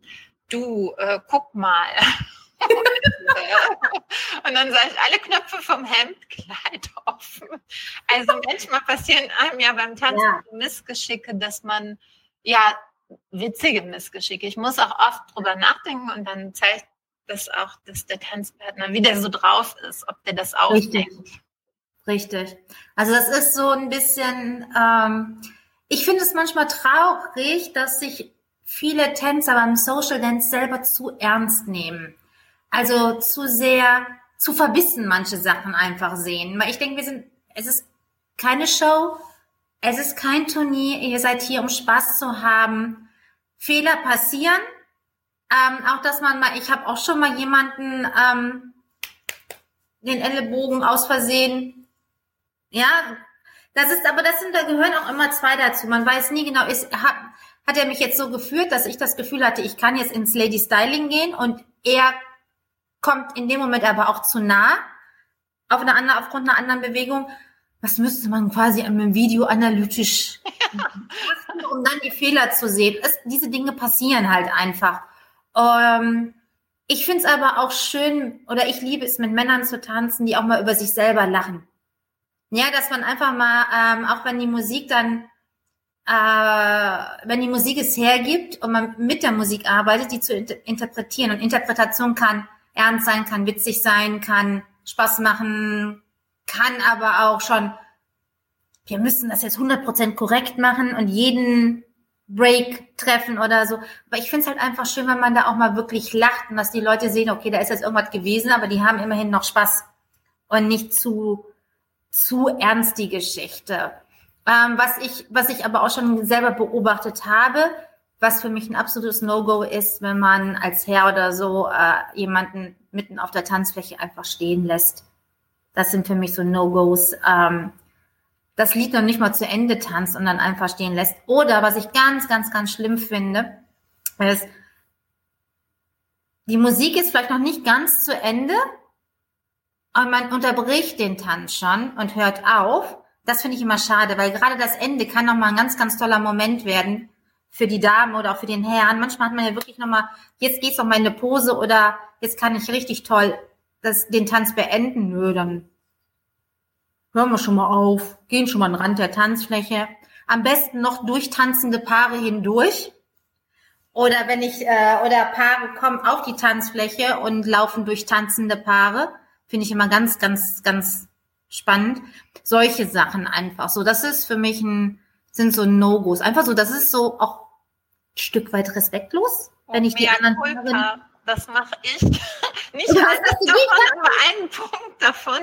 du, 0.51 0.95
äh, 0.99 1.19
guck 1.29 1.53
mal. 1.55 1.89
und 4.47 4.55
dann 4.55 4.69
ich 4.69 5.01
alle 5.01 5.19
Knöpfe 5.21 5.63
vom 5.63 5.85
Hemdkleid 5.85 6.91
offen. 7.07 7.49
Also 8.15 8.41
manchmal 8.47 8.81
passieren 8.83 9.31
einem 9.39 9.61
ja 9.61 9.73
beim 9.73 9.97
Tanzen 9.97 10.21
ja. 10.21 10.43
Missgeschicke, 10.53 11.35
dass 11.35 11.63
man 11.63 11.99
ja 12.43 12.77
witzige 13.31 13.83
Missgeschicke. 13.83 14.47
Ich 14.47 14.57
muss 14.57 14.79
auch 14.79 14.99
oft 14.99 15.35
drüber 15.35 15.57
nachdenken 15.57 16.11
und 16.11 16.27
dann 16.27 16.55
zeigt 16.55 16.87
das 17.27 17.49
auch, 17.49 17.77
dass 17.85 18.07
der 18.07 18.21
Tanzpartner 18.21 18.93
wieder 18.93 19.21
so 19.21 19.29
drauf 19.29 19.77
ist, 19.89 20.09
ob 20.09 20.23
der 20.25 20.35
das 20.35 20.55
auch 20.55 20.73
Richtig. 20.73 21.07
denkt. 21.07 21.31
Richtig. 22.07 22.57
Also 22.97 23.13
das 23.13 23.29
ist 23.29 23.55
so 23.55 23.71
ein 23.71 23.89
bisschen, 23.89 24.67
ähm, 24.77 25.41
ich 25.89 26.05
finde 26.05 26.23
es 26.23 26.35
manchmal 26.35 26.67
traurig, 26.67 27.73
dass 27.75 28.01
sich 28.01 28.33
viele 28.65 29.13
Tänzer 29.15 29.55
beim 29.55 29.77
Social 29.77 30.21
Dance 30.21 30.49
selber 30.51 30.83
zu 30.83 31.17
ernst 31.19 31.69
nehmen. 31.69 32.17
Also 32.73 33.21
zu 33.21 33.47
sehr, 33.47 34.07
zu 34.39 34.55
verbissen 34.55 35.07
manche 35.07 35.37
Sachen 35.37 35.75
einfach 35.75 36.17
sehen. 36.17 36.59
Weil 36.59 36.71
ich 36.71 36.79
denke, 36.79 36.97
wir 36.97 37.05
sind, 37.05 37.27
es 37.55 37.67
ist 37.67 37.87
keine 38.39 38.67
Show, 38.67 39.19
es 39.83 39.99
ist 39.99 40.17
kein 40.17 40.47
Turnier, 40.47 40.99
ihr 41.01 41.21
seid 41.21 41.43
hier, 41.43 41.61
um 41.61 41.69
Spaß 41.69 42.19
zu 42.19 42.41
haben. 42.41 43.09
Fehler 43.59 43.97
passieren. 43.99 44.61
Ähm, 45.51 45.85
auch 45.87 46.01
dass 46.01 46.23
man 46.23 46.41
mal, 46.41 46.57
ich 46.57 46.71
habe 46.71 46.87
auch 46.87 46.97
schon 46.97 47.21
mal 47.21 47.39
jemanden 47.39 48.07
ähm, 48.07 48.73
den 50.01 50.23
Ellenbogen 50.23 50.83
aus 50.83 51.07
Versehen. 51.07 51.87
Ja, 52.71 52.89
das 53.75 53.91
ist, 53.91 54.07
aber 54.09 54.23
das 54.23 54.41
sind, 54.41 54.55
da 54.55 54.63
gehören 54.63 54.95
auch 54.95 55.11
immer 55.11 55.31
zwei 55.31 55.57
dazu. 55.57 55.89
Man 55.89 56.07
weiß 56.07 56.31
nie 56.31 56.47
genau, 56.47 56.67
ist, 56.67 56.91
hat, 56.91 57.17
hat 57.67 57.77
er 57.77 57.85
mich 57.85 58.01
jetzt 58.01 58.17
so 58.17 58.31
geführt, 58.31 58.73
dass 58.73 58.87
ich 58.87 58.97
das 58.97 59.17
Gefühl 59.17 59.45
hatte, 59.45 59.61
ich 59.61 59.77
kann 59.77 59.97
jetzt 59.97 60.13
ins 60.13 60.35
Lady 60.35 60.59
Styling 60.59 61.11
gehen 61.11 61.35
und 61.35 61.63
er 61.85 62.15
kommt 63.03 63.37
in 63.37 63.49
dem 63.49 63.61
Moment 63.61 63.85
aber 63.85 64.09
auch 64.09 64.23
zu 64.23 64.41
nah 64.41 64.71
auf 65.69 65.81
eine 65.81 65.95
andere, 65.95 66.19
aufgrund 66.19 66.49
einer 66.49 66.59
anderen 66.59 66.81
Bewegung 66.81 67.29
was 67.83 67.99
müsste 67.99 68.29
man 68.29 68.51
quasi 68.51 68.81
im 68.81 69.13
Video 69.13 69.45
analytisch 69.45 70.41
machen, 70.73 71.09
um 71.71 71.85
dann 71.85 71.99
die 72.03 72.13
Fehler 72.13 72.51
zu 72.53 72.69
sehen. 72.69 72.97
Es, 73.03 73.19
diese 73.25 73.51
Dinge 73.51 73.73
passieren 73.73 74.33
halt 74.33 74.49
einfach. 74.57 75.03
Ähm, 75.57 76.35
ich 76.87 77.05
finde 77.05 77.25
es 77.25 77.29
aber 77.29 77.59
auch 77.59 77.73
schön, 77.73 78.41
oder 78.47 78.69
ich 78.69 78.81
liebe 78.81 79.05
es, 79.05 79.19
mit 79.19 79.33
Männern 79.33 79.65
zu 79.65 79.81
tanzen, 79.81 80.27
die 80.27 80.37
auch 80.37 80.45
mal 80.45 80.63
über 80.63 80.77
sich 80.77 80.95
selber 80.95 81.27
lachen. 81.27 81.67
Ja, 82.51 82.67
dass 82.71 82.89
man 82.91 83.03
einfach 83.03 83.33
mal, 83.33 83.67
ähm, 83.75 84.05
auch 84.05 84.25
wenn 84.25 84.39
die 84.39 84.47
Musik 84.47 84.89
dann, 84.89 85.25
äh, 86.07 87.27
wenn 87.27 87.41
die 87.41 87.49
Musik 87.49 87.79
es 87.79 87.97
hergibt 87.97 88.63
und 88.63 88.71
man 88.71 88.95
mit 88.99 89.25
der 89.25 89.33
Musik 89.33 89.69
arbeitet, 89.69 90.13
die 90.13 90.21
zu 90.21 90.35
inter 90.35 90.55
interpretieren. 90.67 91.33
Und 91.33 91.41
Interpretation 91.41 92.15
kann 92.15 92.47
ernst 92.75 93.07
sein, 93.07 93.25
kann 93.25 93.47
witzig 93.47 93.83
sein, 93.83 94.21
kann 94.21 94.63
Spaß 94.85 95.21
machen, 95.21 96.03
kann 96.47 96.75
aber 96.91 97.31
auch 97.31 97.41
schon, 97.41 97.73
wir 98.87 98.99
müssen 98.99 99.31
das 99.31 99.43
jetzt 99.43 99.59
100% 99.59 100.15
korrekt 100.15 100.59
machen 100.59 100.95
und 100.95 101.09
jeden 101.09 101.85
Break 102.29 102.97
treffen 102.97 103.39
oder 103.39 103.67
so. 103.67 103.77
Aber 103.77 104.19
ich 104.19 104.31
finde 104.31 104.43
es 104.43 104.47
halt 104.49 104.61
einfach 104.61 104.87
schön, 104.87 105.07
wenn 105.07 105.21
man 105.21 105.35
da 105.35 105.47
auch 105.47 105.57
mal 105.57 105.77
wirklich 105.77 106.13
lacht 106.13 106.51
und 106.51 106.57
dass 106.57 106.71
die 106.71 106.81
Leute 106.81 107.11
sehen, 107.11 107.31
okay, 107.31 107.51
da 107.51 107.59
ist 107.59 107.69
jetzt 107.69 107.83
irgendwas 107.83 108.11
gewesen, 108.11 108.51
aber 108.51 108.69
die 108.69 108.83
haben 108.83 108.99
immerhin 108.99 109.31
noch 109.31 109.45
Spaß 109.45 109.85
und 110.49 110.69
nicht 110.69 110.95
zu, 110.95 111.45
zu 112.11 112.49
ernst 112.49 112.99
die 112.99 113.09
Geschichte. 113.09 113.93
Ähm, 114.47 114.77
was 114.77 114.99
ich, 114.99 115.27
was 115.31 115.51
ich 115.51 115.65
aber 115.65 115.83
auch 115.83 115.91
schon 115.91 116.25
selber 116.27 116.51
beobachtet 116.53 117.27
habe, 117.27 117.71
was 118.23 118.41
für 118.41 118.51
mich 118.51 118.71
ein 118.71 118.77
absolutes 118.77 119.21
No-Go 119.21 119.65
ist, 119.65 120.01
wenn 120.01 120.21
man 120.21 120.55
als 120.55 120.87
Herr 120.87 121.09
oder 121.09 121.33
so 121.33 121.69
äh, 121.69 121.95
jemanden 122.15 122.77
mitten 122.93 123.19
auf 123.19 123.33
der 123.33 123.43
Tanzfläche 123.43 123.99
einfach 123.99 124.25
stehen 124.25 124.65
lässt. 124.65 125.05
Das 125.75 125.91
sind 125.91 126.07
für 126.07 126.15
mich 126.15 126.33
so 126.33 126.45
No-Gos. 126.45 127.15
Ähm, 127.29 127.73
das 128.55 128.77
Lied 128.77 128.93
noch 128.93 129.03
nicht 129.03 129.19
mal 129.19 129.35
zu 129.35 129.45
Ende 129.45 129.81
tanzt 129.81 130.15
und 130.15 130.25
dann 130.25 130.39
einfach 130.39 130.69
stehen 130.69 130.95
lässt. 130.95 131.17
Oder 131.27 131.65
was 131.65 131.75
ich 131.75 131.91
ganz, 131.93 132.29
ganz, 132.29 132.53
ganz 132.53 132.71
schlimm 132.71 132.97
finde, 132.97 133.59
ist, 134.21 134.47
die 136.47 136.59
Musik 136.59 136.97
ist 136.97 137.11
vielleicht 137.11 137.31
noch 137.31 137.39
nicht 137.39 137.65
ganz 137.65 138.05
zu 138.05 138.15
Ende, 138.15 138.55
aber 139.93 140.11
man 140.11 140.33
unterbricht 140.33 141.01
den 141.01 141.19
Tanz 141.19 141.55
schon 141.55 141.91
und 141.99 142.15
hört 142.15 142.45
auf. 142.47 142.99
Das 143.25 143.43
finde 143.43 143.57
ich 143.57 143.63
immer 143.63 143.79
schade, 143.79 144.17
weil 144.17 144.31
gerade 144.31 144.59
das 144.59 144.77
Ende 144.77 145.09
kann 145.09 145.27
nochmal 145.27 145.49
ein 145.49 145.57
ganz, 145.57 145.77
ganz 145.77 145.97
toller 145.97 146.21
Moment 146.21 146.65
werden 146.65 147.09
für 147.53 147.69
die 147.69 147.79
Damen 147.79 148.17
oder 148.17 148.33
auch 148.33 148.39
für 148.39 148.47
den 148.47 148.65
Herrn. 148.65 148.99
Manchmal 148.99 149.29
hat 149.29 149.37
man 149.37 149.45
ja 149.45 149.55
wirklich 149.55 149.79
nochmal, 149.79 150.09
jetzt 150.39 150.61
geht's 150.61 150.79
noch 150.79 150.87
mal 150.87 150.99
in 150.99 151.07
eine 151.07 151.15
Pose 151.15 151.57
oder 151.57 151.97
jetzt 152.21 152.41
kann 152.41 152.57
ich 152.57 152.69
richtig 152.69 153.05
toll 153.05 153.39
das, 153.83 154.09
den 154.09 154.27
Tanz 154.27 154.55
beenden, 154.55 155.11
nö, 155.11 155.35
dann 155.35 155.69
hören 157.13 157.31
wir 157.31 157.39
schon 157.39 157.57
mal 157.57 157.67
auf, 157.67 158.17
gehen 158.29 158.47
schon 158.47 158.61
mal 158.61 158.67
an 158.67 158.73
den 158.73 158.81
Rand 158.81 158.99
der 158.99 159.11
Tanzfläche. 159.11 159.89
Am 160.27 160.43
besten 160.43 160.81
noch 160.81 161.05
durchtanzende 161.05 161.79
Paare 161.79 162.17
hindurch. 162.17 162.93
Oder 163.93 164.27
wenn 164.27 164.41
ich, 164.41 164.63
äh, 164.63 164.97
oder 165.05 165.27
Paare 165.27 165.75
kommen 165.79 166.01
auf 166.01 166.23
die 166.23 166.37
Tanzfläche 166.37 167.19
und 167.19 167.45
laufen 167.45 167.85
durch 167.85 168.07
tanzende 168.07 168.57
Paare. 168.57 169.13
Finde 169.47 169.67
ich 169.67 169.73
immer 169.73 169.89
ganz, 169.89 170.19
ganz, 170.19 170.63
ganz 170.63 171.09
spannend. 171.51 172.01
Solche 172.43 172.87
Sachen 172.87 173.27
einfach 173.27 173.69
so. 173.69 173.83
Das 173.83 174.05
ist 174.05 174.25
für 174.25 174.39
mich 174.39 174.63
ein, 174.63 175.01
sind 175.31 175.53
so 175.53 175.67
No-Gos. 175.67 176.23
Einfach 176.23 176.45
so, 176.45 176.55
das 176.55 176.71
ist 176.71 176.91
so 176.91 177.21
auch 177.21 177.42
Stück 178.17 178.53
weit 178.53 178.75
respektlos, 178.75 179.51
wenn 179.69 179.85
ich 179.85 179.95
die 179.95 180.09
anderen 180.09 180.37
Paare 180.37 181.01
das 181.25 181.47
mache 181.47 181.75
ich. 181.83 182.01
Nicht 182.73 182.91
alles 182.91 183.31
davon, 183.47 183.99
aber 183.99 184.11
einen 184.29 184.49
Punkt 184.49 185.03
davon. 185.03 185.41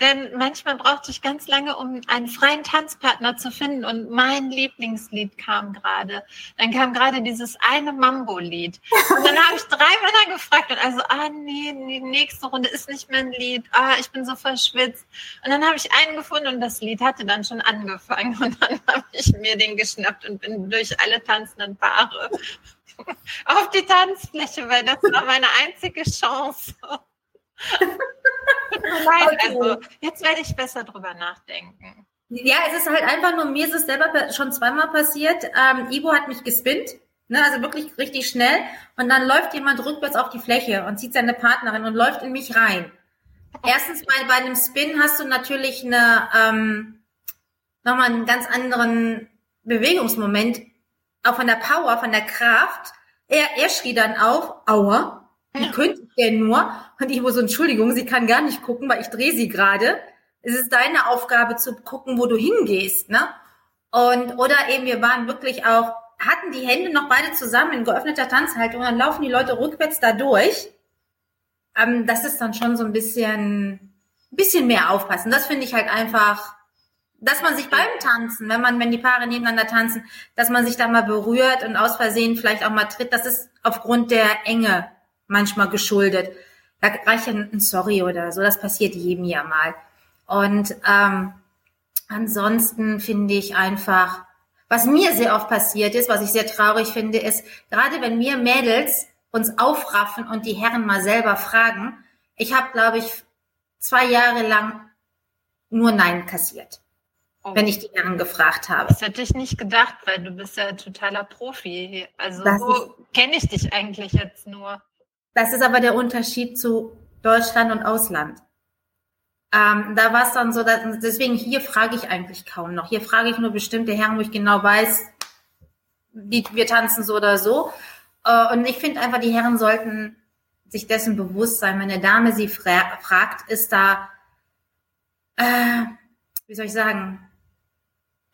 Denn 0.00 0.36
manchmal 0.36 0.76
brauchte 0.76 1.10
ich 1.10 1.22
ganz 1.22 1.46
lange, 1.46 1.76
um 1.76 2.00
einen 2.08 2.26
freien 2.26 2.64
Tanzpartner 2.64 3.36
zu 3.36 3.50
finden. 3.50 3.84
Und 3.84 4.10
mein 4.10 4.50
Lieblingslied 4.50 5.38
kam 5.38 5.72
gerade. 5.72 6.24
Dann 6.58 6.72
kam 6.72 6.92
gerade 6.92 7.22
dieses 7.22 7.56
eine 7.68 7.92
Mambo-Lied. 7.92 8.80
Und 9.10 9.24
dann 9.24 9.36
habe 9.36 9.56
ich 9.56 9.62
drei 9.64 9.78
Männer 9.78 10.34
gefragt 10.34 10.70
und 10.70 10.84
also, 10.84 11.00
ah 11.08 11.28
nee, 11.28 11.72
die 11.72 12.00
nächste 12.00 12.46
Runde 12.46 12.68
ist 12.68 12.88
nicht 12.88 13.10
mein 13.10 13.30
Lied. 13.32 13.64
Ah, 13.70 13.92
ich 14.00 14.10
bin 14.10 14.24
so 14.24 14.34
verschwitzt. 14.34 15.06
Und 15.44 15.50
dann 15.50 15.64
habe 15.64 15.76
ich 15.76 15.88
einen 15.92 16.16
gefunden 16.16 16.48
und 16.48 16.60
das 16.60 16.80
Lied 16.80 17.00
hatte 17.00 17.24
dann 17.24 17.44
schon 17.44 17.60
angefangen. 17.60 18.36
Und 18.42 18.60
dann 18.60 18.80
habe 18.88 19.04
ich 19.12 19.32
mir 19.38 19.56
den 19.56 19.76
geschnappt 19.76 20.28
und 20.28 20.40
bin 20.40 20.70
durch 20.70 20.98
alle 21.00 21.22
tanzenden 21.22 21.76
Paare 21.76 22.30
auf 23.44 23.70
die 23.70 23.84
Tanzfläche, 23.84 24.68
weil 24.68 24.84
das 24.84 25.02
war 25.02 25.24
meine 25.24 25.46
einzige 25.64 26.02
Chance. 26.02 26.74
Nein, 27.80 29.26
okay. 29.26 29.38
also 29.48 29.80
jetzt 30.00 30.22
werde 30.22 30.40
ich 30.40 30.54
besser 30.56 30.84
drüber 30.84 31.14
nachdenken. 31.14 32.06
Ja, 32.28 32.56
es 32.68 32.78
ist 32.78 32.88
halt 32.88 33.02
einfach 33.02 33.36
nur, 33.36 33.44
mir 33.46 33.66
ist 33.66 33.74
es 33.74 33.86
selber 33.86 34.32
schon 34.32 34.52
zweimal 34.52 34.88
passiert. 34.88 35.44
Ähm, 35.44 35.90
Ivo 35.90 36.12
hat 36.12 36.26
mich 36.26 36.42
gespinnt, 36.42 36.90
ne, 37.28 37.44
also 37.44 37.62
wirklich 37.62 37.96
richtig 37.98 38.28
schnell. 38.28 38.58
Und 38.96 39.08
dann 39.08 39.26
läuft 39.28 39.54
jemand 39.54 39.84
rückwärts 39.84 40.16
auf 40.16 40.30
die 40.30 40.38
Fläche 40.38 40.84
und 40.84 40.98
zieht 40.98 41.12
seine 41.12 41.34
Partnerin 41.34 41.84
und 41.84 41.94
läuft 41.94 42.22
in 42.22 42.32
mich 42.32 42.56
rein. 42.56 42.90
Erstens 43.62 44.04
bei, 44.04 44.24
bei 44.26 44.34
einem 44.34 44.56
Spin 44.56 45.00
hast 45.00 45.20
du 45.20 45.24
natürlich 45.26 45.84
eine, 45.84 46.28
ähm, 46.36 47.04
nochmal 47.84 48.06
einen 48.06 48.26
ganz 48.26 48.46
anderen 48.46 49.28
Bewegungsmoment 49.62 50.60
auch 51.24 51.36
von 51.36 51.46
der 51.46 51.56
Power, 51.56 51.98
von 51.98 52.12
der 52.12 52.22
Kraft. 52.22 52.92
Er, 53.28 53.46
er 53.56 53.68
schrie 53.68 53.94
dann 53.94 54.16
auf, 54.16 54.54
aua, 54.66 55.28
wie 55.54 55.70
könnte 55.70 56.02
ich 56.02 56.14
denn 56.16 56.40
nur? 56.40 56.70
Und 57.00 57.10
ich 57.10 57.20
muss 57.20 57.34
so, 57.34 57.40
Entschuldigung, 57.40 57.92
sie 57.92 58.04
kann 58.04 58.26
gar 58.26 58.42
nicht 58.42 58.62
gucken, 58.62 58.88
weil 58.88 59.00
ich 59.00 59.08
drehe 59.08 59.32
sie 59.32 59.48
gerade. 59.48 59.98
Es 60.42 60.54
ist 60.54 60.72
deine 60.72 61.08
Aufgabe 61.08 61.56
zu 61.56 61.76
gucken, 61.76 62.18
wo 62.18 62.26
du 62.26 62.36
hingehst, 62.36 63.08
ne? 63.08 63.28
Und, 63.90 64.38
oder 64.38 64.56
eben, 64.70 64.86
wir 64.86 65.00
waren 65.00 65.28
wirklich 65.28 65.64
auch, 65.64 65.92
hatten 66.18 66.52
die 66.52 66.66
Hände 66.66 66.92
noch 66.92 67.08
beide 67.08 67.32
zusammen 67.32 67.72
in 67.72 67.84
geöffneter 67.84 68.28
Tanzhaltung 68.28 68.82
dann 68.82 68.98
laufen 68.98 69.22
die 69.22 69.30
Leute 69.30 69.58
rückwärts 69.58 70.00
da 70.00 70.12
durch. 70.12 70.68
Ähm, 71.76 72.06
das 72.06 72.24
ist 72.24 72.40
dann 72.40 72.54
schon 72.54 72.76
so 72.76 72.84
ein 72.84 72.92
bisschen, 72.92 73.72
ein 73.72 74.36
bisschen 74.36 74.66
mehr 74.66 74.90
aufpassen. 74.90 75.30
Das 75.30 75.46
finde 75.46 75.64
ich 75.64 75.74
halt 75.74 75.88
einfach, 75.88 76.56
dass 77.24 77.42
man 77.42 77.56
sich 77.56 77.68
beim 77.70 77.88
Tanzen, 78.00 78.48
wenn 78.48 78.60
man, 78.60 78.78
wenn 78.78 78.90
die 78.90 78.98
Paare 78.98 79.26
nebeneinander 79.26 79.66
tanzen, 79.66 80.04
dass 80.36 80.50
man 80.50 80.66
sich 80.66 80.76
da 80.76 80.88
mal 80.88 81.02
berührt 81.02 81.64
und 81.64 81.76
aus 81.76 81.96
Versehen 81.96 82.36
vielleicht 82.36 82.64
auch 82.64 82.70
mal 82.70 82.84
tritt, 82.84 83.12
das 83.12 83.26
ist 83.26 83.48
aufgrund 83.62 84.10
der 84.10 84.26
Enge 84.44 84.90
manchmal 85.26 85.68
geschuldet. 85.68 86.32
Da 86.80 86.88
reicht 87.06 87.26
ja 87.26 87.32
ein 87.32 87.60
Sorry 87.60 88.02
oder 88.02 88.30
so, 88.32 88.42
das 88.42 88.60
passiert 88.60 88.94
jedem 88.94 89.24
ja 89.24 89.42
mal. 89.44 89.74
Und 90.26 90.76
ähm, 90.86 91.32
ansonsten 92.08 93.00
finde 93.00 93.34
ich 93.34 93.56
einfach, 93.56 94.24
was 94.68 94.84
mir 94.84 95.12
sehr 95.14 95.34
oft 95.34 95.48
passiert 95.48 95.94
ist, 95.94 96.08
was 96.08 96.22
ich 96.22 96.30
sehr 96.30 96.46
traurig 96.46 96.88
finde, 96.88 97.18
ist, 97.18 97.44
gerade 97.70 98.00
wenn 98.00 98.18
wir 98.20 98.36
Mädels 98.36 99.06
uns 99.30 99.58
aufraffen 99.58 100.28
und 100.28 100.46
die 100.46 100.54
Herren 100.54 100.86
mal 100.86 101.02
selber 101.02 101.36
fragen, 101.36 101.98
ich 102.36 102.54
habe, 102.54 102.70
glaube 102.72 102.98
ich, 102.98 103.24
zwei 103.78 104.06
Jahre 104.06 104.46
lang 104.46 104.90
nur 105.70 105.92
Nein 105.92 106.26
kassiert. 106.26 106.83
Oh. 107.46 107.54
Wenn 107.54 107.68
ich 107.68 107.78
die 107.78 107.90
Herren 107.92 108.16
gefragt 108.16 108.70
habe. 108.70 108.88
Das 108.88 109.02
hätte 109.02 109.20
ich 109.20 109.34
nicht 109.34 109.58
gedacht, 109.58 109.94
weil 110.06 110.22
du 110.22 110.30
bist 110.30 110.56
ja 110.56 110.72
totaler 110.72 111.24
Profi. 111.24 112.08
Also 112.16 112.42
so 112.58 112.94
kenne 113.12 113.36
ich 113.36 113.46
dich 113.46 113.70
eigentlich 113.74 114.12
jetzt 114.12 114.46
nur. 114.46 114.82
Das 115.34 115.52
ist 115.52 115.62
aber 115.62 115.80
der 115.80 115.94
Unterschied 115.94 116.58
zu 116.58 116.96
Deutschland 117.20 117.70
und 117.70 117.82
Ausland. 117.82 118.38
Ähm, 119.52 119.94
da 119.94 120.12
war 120.12 120.26
es 120.26 120.32
dann 120.32 120.54
so, 120.54 120.62
dass, 120.62 121.00
deswegen 121.00 121.34
hier 121.34 121.60
frage 121.60 121.96
ich 121.96 122.08
eigentlich 122.08 122.46
kaum 122.46 122.74
noch. 122.74 122.88
Hier 122.88 123.02
frage 123.02 123.28
ich 123.28 123.38
nur 123.38 123.50
bestimmte 123.50 123.92
Herren, 123.92 124.16
wo 124.16 124.22
ich 124.22 124.30
genau 124.30 124.62
weiß, 124.62 125.04
die, 126.12 126.44
wir 126.52 126.66
tanzen 126.66 127.04
so 127.04 127.14
oder 127.14 127.36
so. 127.36 127.72
Äh, 128.24 128.52
und 128.54 128.64
ich 128.66 128.78
finde 128.78 129.00
einfach, 129.00 129.20
die 129.20 129.34
Herren 129.34 129.58
sollten 129.58 130.16
sich 130.66 130.86
dessen 130.86 131.16
bewusst 131.16 131.60
sein. 131.60 131.78
Wenn 131.78 131.90
eine 131.90 132.00
Dame 132.00 132.32
sie 132.32 132.48
fra 132.48 132.96
fragt, 133.02 133.50
ist 133.50 133.70
da, 133.70 134.08
äh, 135.36 135.84
wie 136.46 136.54
soll 136.54 136.66
ich 136.66 136.72
sagen, 136.72 137.20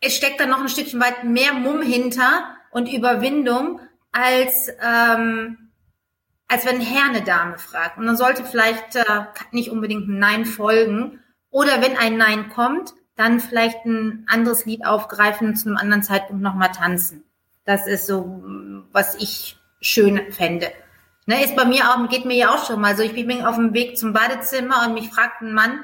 es 0.01 0.15
steckt 0.15 0.39
da 0.39 0.45
noch 0.47 0.59
ein 0.59 0.69
Stückchen 0.69 0.99
weit 0.99 1.23
mehr 1.23 1.53
Mumm 1.53 1.81
hinter 1.81 2.55
und 2.71 2.91
Überwindung, 2.91 3.79
als, 4.11 4.69
ähm, 4.81 5.71
als 6.47 6.65
wenn 6.65 6.75
ein 6.75 6.81
Herr 6.81 7.05
eine 7.05 7.21
Dame 7.21 7.57
fragt. 7.59 7.97
Und 7.97 8.07
dann 8.07 8.17
sollte 8.17 8.43
vielleicht 8.43 8.95
äh, 8.95 9.25
nicht 9.51 9.69
unbedingt 9.69 10.09
ein 10.09 10.19
Nein 10.19 10.45
folgen. 10.45 11.19
Oder 11.51 11.81
wenn 11.81 11.97
ein 11.97 12.17
Nein 12.17 12.49
kommt, 12.49 12.93
dann 13.15 13.39
vielleicht 13.39 13.85
ein 13.85 14.25
anderes 14.27 14.65
Lied 14.65 14.85
aufgreifen 14.85 15.49
und 15.49 15.55
zu 15.55 15.69
einem 15.69 15.77
anderen 15.77 16.03
Zeitpunkt 16.03 16.41
nochmal 16.41 16.71
tanzen. 16.71 17.23
Das 17.65 17.85
ist 17.85 18.07
so, 18.07 18.41
was 18.91 19.15
ich 19.15 19.57
schön 19.79 20.31
fände. 20.31 20.71
Ne, 21.27 21.43
ist 21.43 21.55
bei 21.55 21.65
mir 21.65 21.89
auch, 21.89 22.09
geht 22.09 22.25
mir 22.25 22.35
ja 22.35 22.49
auch 22.49 22.65
schon 22.65 22.81
mal 22.81 22.97
so. 22.97 23.03
Ich 23.03 23.13
bin 23.13 23.45
auf 23.45 23.55
dem 23.55 23.73
Weg 23.73 23.97
zum 23.97 24.13
Badezimmer 24.13 24.87
und 24.87 24.95
mich 24.95 25.09
fragt 25.09 25.41
ein 25.41 25.53
Mann, 25.53 25.83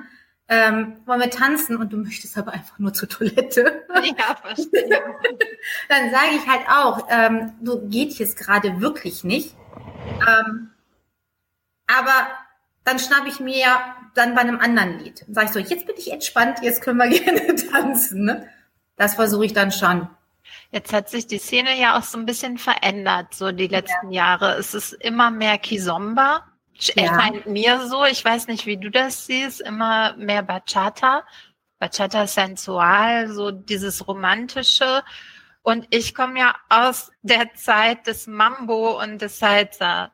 ähm, 0.50 0.98
wollen 1.06 1.20
wir 1.20 1.30
tanzen 1.30 1.78
und 1.78 1.92
du 1.92 1.98
möchtest 1.98 2.38
aber 2.38 2.54
einfach 2.54 2.80
nur 2.80 2.94
zur 2.94 3.10
Toilette. 3.10 3.86
Ja, 3.98 4.36
verstehe. 4.42 4.90
Dann 5.90 6.12
sage 6.12 6.36
ich 6.36 6.48
halt 6.48 6.62
auch, 6.70 7.08
ähm, 7.10 7.54
du 7.60 7.90
geht 7.90 8.14
jetzt 8.14 8.38
gerade 8.38 8.80
wirklich 8.80 9.24
nicht. 9.24 9.56
Ähm, 10.28 10.70
aber 11.88 12.28
dann 12.84 13.00
schnappe 13.00 13.28
ich 13.28 13.40
mir 13.40 13.66
dann 14.14 14.36
bei 14.36 14.42
einem 14.42 14.60
anderen 14.60 15.00
Lied. 15.00 15.24
Dann 15.26 15.34
sage 15.34 15.48
ich 15.48 15.54
so, 15.54 15.60
jetzt 15.60 15.86
bin 15.86 15.96
ich 15.98 16.12
entspannt, 16.12 16.60
jetzt 16.62 16.82
können 16.82 16.98
wir 16.98 17.10
gerne 17.20 17.56
tanzen. 17.56 18.26
Ne? 18.26 18.48
Das 18.96 19.16
versuche 19.16 19.46
ich 19.46 19.54
dann 19.54 19.72
schon. 19.72 20.08
Jetzt 20.72 20.94
hat 20.94 21.10
sich 21.10 21.28
die 21.28 21.38
Szene 21.40 21.80
ja 21.80 21.98
auch 21.98 22.04
so 22.04 22.18
ein 22.18 22.26
bisschen 22.26 22.58
verändert, 22.58 23.34
so 23.34 23.52
die 23.52 23.68
letzten 23.68 24.12
ja. 24.12 24.24
Jahre. 24.24 24.56
Es 24.56 24.74
ist 24.74 24.94
immer 24.94 25.32
mehr 25.32 25.58
Kizomba. 25.58 26.46
Erscheint 26.96 27.46
ja. 27.46 27.52
mir 27.52 27.88
so, 27.88 28.06
ich 28.06 28.24
weiß 28.24 28.48
nicht, 28.48 28.66
wie 28.66 28.78
du 28.78 28.90
das 28.92 29.26
siehst, 29.26 29.62
immer 29.62 30.16
mehr 30.18 30.44
Bachata. 30.44 31.24
Bachata 31.80 32.28
sensual, 32.28 33.30
so 33.30 33.52
dieses 33.52 34.08
romantische. 34.08 35.04
Und 35.62 35.88
ich 35.90 36.16
komme 36.16 36.40
ja 36.40 36.56
aus 36.70 37.12
der 37.22 37.54
Zeit 37.54 38.08
des 38.08 38.28
Mambo 38.28 39.02
und 39.02 39.22
des 39.22 39.40
Salsa. 39.40 40.12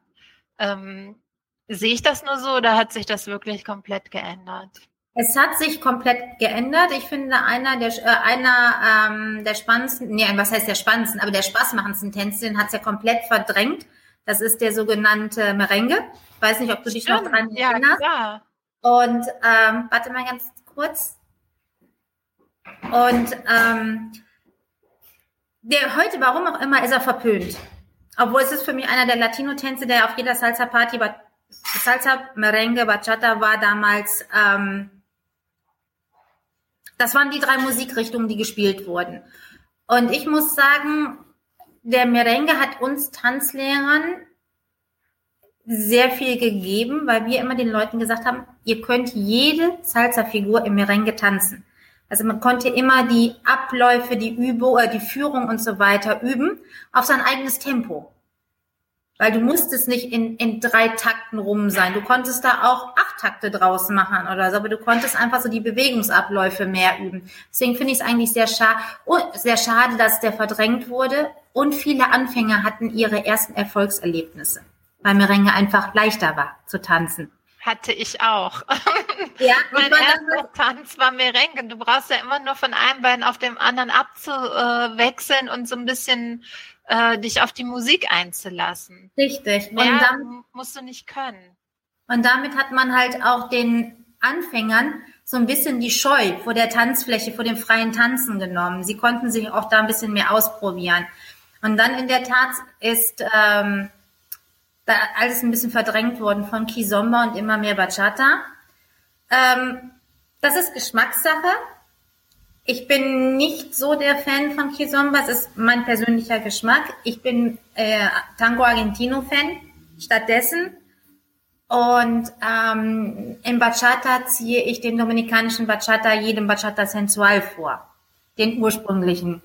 Ähm, 0.58 1.22
sehe 1.68 1.94
ich 1.94 2.02
das 2.02 2.24
nur 2.24 2.38
so 2.38 2.52
oder 2.56 2.76
hat 2.76 2.92
sich 2.92 3.06
das 3.06 3.28
wirklich 3.28 3.64
komplett 3.64 4.12
geändert? 4.12 4.70
Es 5.16 5.38
hat 5.38 5.58
sich 5.60 5.80
komplett 5.80 6.40
geändert. 6.40 6.92
Ich 6.98 7.04
finde, 7.04 7.36
einer 7.44 7.78
der, 7.78 7.90
äh, 7.90 8.08
einer, 8.24 9.10
ähm, 9.12 9.44
der 9.44 9.54
spannendsten, 9.54 10.10
nee, 10.10 10.26
was 10.36 10.52
heißt 10.52 10.68
der 10.68 10.76
spannendsten, 10.76 11.22
aber 11.22 11.30
der 11.30 11.44
spaßmachendsten 11.44 12.12
Tänze, 12.12 12.48
den 12.48 12.58
hat 12.58 12.68
es 12.68 12.74
ja 12.74 12.80
komplett 12.80 13.24
verdrängt. 13.28 13.86
Das 14.26 14.42
ist 14.42 14.62
der 14.62 14.74
sogenannte 14.74 15.54
Merengue. 15.54 15.98
Ich 16.36 16.42
weiß 16.42 16.60
nicht, 16.60 16.72
ob 16.72 16.84
du 16.84 16.90
dich 16.90 17.04
Stimmt. 17.04 17.24
noch 17.24 17.32
dran 17.32 17.50
ja, 17.52 17.72
erinnerst. 17.72 18.00
Klar. 18.00 18.46
Und 18.82 19.26
ähm, 19.44 19.88
warte 19.90 20.12
mal 20.12 20.26
ganz 20.26 20.52
kurz. 20.66 21.18
Und 22.84 23.36
ähm, 23.50 24.12
der 25.62 25.96
heute, 25.96 26.20
warum 26.20 26.48
auch 26.48 26.60
immer, 26.62 26.84
ist 26.84 26.92
er 26.92 27.02
verpönt. 27.02 27.58
Obwohl 28.18 28.42
es 28.42 28.52
ist 28.52 28.64
für 28.64 28.74
mich 28.74 28.88
einer 28.88 29.06
der 29.06 29.16
Latino-Tänze, 29.16 29.88
der 29.88 30.06
auf 30.06 30.18
jeder 30.18 30.36
Salsa-Party, 30.36 31.00
Salsa, 31.50 32.30
Merengue, 32.36 32.86
Bachata 32.86 33.40
war 33.40 33.60
damals 33.60 34.26
ähm, 34.36 35.04
das 36.98 37.16
waren 37.16 37.32
die 37.32 37.40
drei 37.40 37.58
Musikrichtungen, 37.58 38.28
die 38.28 38.38
gespielt 38.38 38.88
wurden. 38.88 39.22
Und 39.88 40.12
ich 40.12 40.26
muss 40.26 40.56
sagen, 40.56 41.18
der 41.84 42.06
Merengue 42.06 42.60
hat 42.60 42.82
uns 42.82 43.12
Tanzlehrern 43.12 44.16
sehr 45.66 46.10
viel 46.12 46.38
gegeben, 46.38 47.02
weil 47.06 47.26
wir 47.26 47.40
immer 47.40 47.56
den 47.56 47.70
Leuten 47.70 48.00
gesagt 48.00 48.26
haben, 48.26 48.46
ihr 48.64 48.82
könnt 48.82 49.14
jede 49.14 49.78
Salsa-Figur 49.82 50.66
im 50.66 50.76
Merengue 50.76 51.16
tanzen. 51.16 51.66
Also 52.10 52.26
man 52.26 52.40
konnte 52.40 52.70
immer 52.70 53.08
die 53.08 53.36
Abläufe, 53.44 54.18
die 54.18 54.36
Übung, 54.36 54.78
äh, 54.78 54.90
die 54.90 55.00
Führung 55.00 55.48
und 55.48 55.60
so 55.60 55.80
weiter 55.80 56.22
üben 56.22 56.60
auf 56.92 57.06
sein 57.06 57.22
eigenes 57.22 57.60
Tempo. 57.60 58.13
Weil 59.20 59.32
du 59.32 59.40
musstest 59.40 59.88
nicht 59.88 60.12
in, 60.12 60.38
in 60.38 60.60
drei 60.60 60.90
Takten 60.90 61.38
rum 61.38 61.70
sein. 61.70 61.94
Du 61.94 62.02
konntest 62.02 62.44
da 62.44 62.64
auch 62.64 62.96
acht 62.98 63.20
Takte 63.20 63.52
draus 63.52 63.90
machen 63.90 64.28
oder 64.28 64.50
so, 64.50 64.58
aber 64.58 64.70
du 64.70 64.78
konntest 64.78 65.16
einfach 65.16 65.42
so 65.42 65.50
die 65.50 65.60
Bewegungsabläufe 65.60 66.66
mehr 66.66 67.00
üben. 67.00 67.30
Deswegen 67.52 67.76
finde 67.76 67.94
ich 67.94 68.00
es 68.00 68.06
eigentlich 68.06 68.34
sehr, 68.34 68.48
scha 68.48 68.78
oh, 69.06 69.20
sehr 69.34 69.58
schade, 69.58 69.98
dass 69.98 70.20
der 70.20 70.34
verdrängt 70.34 70.90
wurde 70.90 71.30
und 71.54 71.74
viele 71.74 72.12
Anfänger 72.12 72.64
hatten 72.64 72.90
ihre 72.90 73.26
ersten 73.26 73.54
Erfolgserlebnisse, 73.54 74.62
weil 75.02 75.14
Merengue 75.14 75.54
einfach 75.54 75.94
leichter 75.94 76.36
war 76.36 76.58
zu 76.66 76.82
tanzen. 76.82 77.32
Hatte 77.62 77.94
ich 77.94 78.22
auch. 78.22 78.64
Ja, 79.40 79.56
mein 79.72 79.92
erster 79.92 80.54
Tanz 80.54 80.98
war 81.00 81.12
Merengue. 81.12 81.64
Du 81.68 81.78
brauchst 81.78 82.10
ja 82.10 82.18
immer 82.18 82.40
nur 82.40 82.56
von 82.56 82.74
einem 82.74 83.02
Bein 83.02 83.24
auf 83.24 83.38
dem 83.38 83.58
anderen 83.58 83.90
abzuwechseln 83.90 85.50
und 85.50 85.68
so 85.68 85.76
ein 85.76 85.86
bisschen 85.86 86.44
äh, 86.88 87.18
dich 87.18 87.42
auf 87.42 87.52
die 87.52 87.64
Musik 87.64 88.08
einzulassen. 88.10 89.12
Richtig. 89.18 89.72
Mehr 89.72 89.86
und 89.86 90.02
dann 90.02 90.44
musst 90.54 90.76
du 90.76 90.82
nicht 90.82 91.08
können. 91.08 91.56
Und 92.08 92.26
damit 92.26 92.56
hat 92.56 92.72
man 92.72 92.96
halt 92.96 93.24
auch 93.24 93.50
den 93.50 94.06
Anfängern 94.20 95.02
so 95.24 95.38
ein 95.38 95.46
bisschen 95.46 95.80
die 95.80 95.92
Scheu 95.92 96.38
vor 96.44 96.54
der 96.54 96.70
Tanzfläche, 96.70 97.32
vor 97.32 97.44
dem 97.44 97.58
freien 97.58 97.94
Tanzen 97.94 98.40
genommen. 98.40 98.84
Sie 98.84 98.98
konnten 98.98 99.32
sich 99.32 99.50
auch 99.50 99.70
da 99.70 99.80
ein 99.80 99.88
bisschen 99.88 100.14
mehr 100.14 100.32
ausprobieren. 100.32 101.08
Und 101.62 101.78
dann 101.78 101.98
in 101.98 102.08
der 102.08 102.24
Tat 102.24 102.52
ist 102.80 103.22
ähm, 103.22 103.90
da 104.86 104.94
alles 105.18 105.44
ein 105.44 105.52
bisschen 105.52 105.72
verdrängt 105.72 106.20
worden 106.20 106.46
von 106.46 106.66
Kizomba 106.66 107.24
und 107.24 107.38
immer 107.38 107.58
mehr 107.58 107.76
Bachata. 107.76 108.42
Ähm, 109.30 109.92
das 110.42 110.58
ist 110.58 110.74
Geschmackssache. 110.74 111.52
Ich 112.66 112.88
bin 112.88 113.36
nicht 113.36 113.76
so 113.76 113.96
der 113.96 114.16
Fan 114.18 114.52
von 114.54 114.72
Kizomba, 114.72 115.20
es 115.20 115.28
ist 115.28 115.58
mein 115.58 115.84
persönlicher 115.84 116.40
Geschmack. 116.40 116.94
Ich 117.04 117.22
bin 117.22 117.58
äh, 117.76 118.08
Tango 118.38 118.64
Argentino 118.64 119.22
Fan 119.22 119.58
stattdessen. 120.00 120.78
Und 121.68 122.32
ähm, 122.42 123.38
im 123.44 123.60
Bachata 123.60 124.26
ziehe 124.28 124.64
ich 124.64 124.80
den 124.80 124.98
dominikanischen 124.98 125.68
Bachata, 125.68 126.14
jedem 126.14 126.48
Bachata 126.48 126.86
Sensual 126.86 127.42
vor. 127.42 127.86
Den 128.38 128.62
ursprünglichen, 128.62 129.42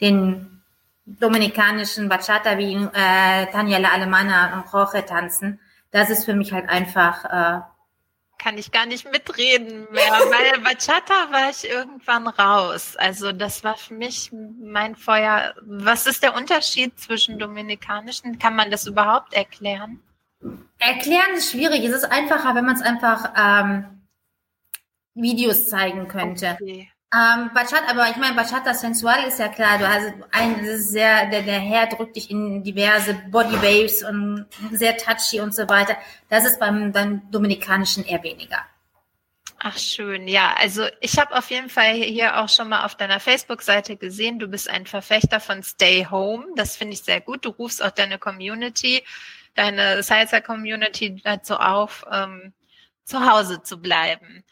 den 0.00 0.62
dominikanischen 1.06 2.08
Bachata, 2.08 2.58
wie 2.58 2.74
äh, 2.74 3.46
Tanja 3.52 3.78
Alemana 3.78 4.54
und 4.54 4.72
Jorge 4.72 5.06
tanzen. 5.06 5.60
Das 5.92 6.10
ist 6.10 6.24
für 6.26 6.34
mich 6.34 6.52
halt 6.52 6.68
einfach 6.68 7.24
äh, 7.24 7.60
kann 8.40 8.56
ich 8.56 8.72
gar 8.72 8.86
nicht 8.86 9.10
mitreden 9.12 9.86
mehr, 9.90 10.10
weil 10.10 10.60
Bachata 10.60 11.30
war 11.30 11.50
ich 11.50 11.68
irgendwann 11.68 12.26
raus. 12.26 12.96
Also 12.96 13.32
das 13.32 13.62
war 13.62 13.76
für 13.76 13.94
mich 13.94 14.32
mein 14.32 14.96
Feuer. 14.96 15.54
Was 15.60 16.06
ist 16.06 16.22
der 16.22 16.34
Unterschied 16.34 16.98
zwischen 16.98 17.38
dominikanischen? 17.38 18.38
Kann 18.38 18.56
man 18.56 18.70
das 18.70 18.86
überhaupt 18.86 19.34
erklären? 19.34 20.02
Erklären 20.78 21.34
ist 21.34 21.50
schwierig. 21.50 21.84
Es 21.84 21.92
ist 21.92 22.04
einfacher, 22.04 22.54
wenn 22.54 22.64
man 22.64 22.76
es 22.76 22.82
einfach 22.82 23.32
ähm, 23.36 24.06
Videos 25.14 25.68
zeigen 25.68 26.08
könnte. 26.08 26.56
Okay. 26.58 26.90
Ähm, 27.12 27.50
Bachata, 27.52 27.90
aber 27.90 28.08
ich 28.08 28.16
meine, 28.16 28.36
Bachata 28.36 28.72
Sensual 28.72 29.24
ist 29.24 29.40
ja 29.40 29.48
klar, 29.48 29.78
du 29.78 29.88
hast 29.88 30.12
ein, 30.30 30.58
das 30.58 30.74
ist 30.76 30.90
sehr, 30.90 31.26
der, 31.26 31.42
der 31.42 31.58
Herr 31.58 31.88
drückt 31.88 32.14
dich 32.14 32.30
in 32.30 32.62
diverse 32.62 33.14
Body 33.14 33.60
Waves 33.60 34.04
und 34.04 34.46
sehr 34.70 34.96
touchy 34.96 35.40
und 35.40 35.52
so 35.52 35.68
weiter. 35.68 35.96
Das 36.28 36.44
ist 36.44 36.60
beim 36.60 36.92
dann 36.92 37.28
Dominikanischen 37.32 38.04
eher 38.04 38.22
weniger. 38.22 38.64
Ach 39.58 39.76
schön, 39.76 40.28
ja. 40.28 40.54
Also 40.56 40.86
ich 41.00 41.18
habe 41.18 41.36
auf 41.36 41.50
jeden 41.50 41.68
Fall 41.68 41.94
hier 41.94 42.40
auch 42.40 42.48
schon 42.48 42.68
mal 42.68 42.84
auf 42.84 42.94
deiner 42.94 43.18
Facebook-Seite 43.18 43.96
gesehen, 43.96 44.38
du 44.38 44.46
bist 44.46 44.70
ein 44.70 44.86
Verfechter 44.86 45.40
von 45.40 45.64
Stay 45.64 46.06
Home. 46.08 46.46
Das 46.54 46.76
finde 46.76 46.94
ich 46.94 47.02
sehr 47.02 47.20
gut. 47.20 47.44
Du 47.44 47.50
rufst 47.50 47.82
auch 47.82 47.90
deine 47.90 48.18
Community, 48.18 49.02
deine 49.56 50.04
Salsa-Community 50.04 51.20
dazu 51.24 51.56
auf, 51.56 52.04
ähm, 52.10 52.52
zu 53.04 53.28
Hause 53.28 53.64
zu 53.64 53.82
bleiben 53.82 54.44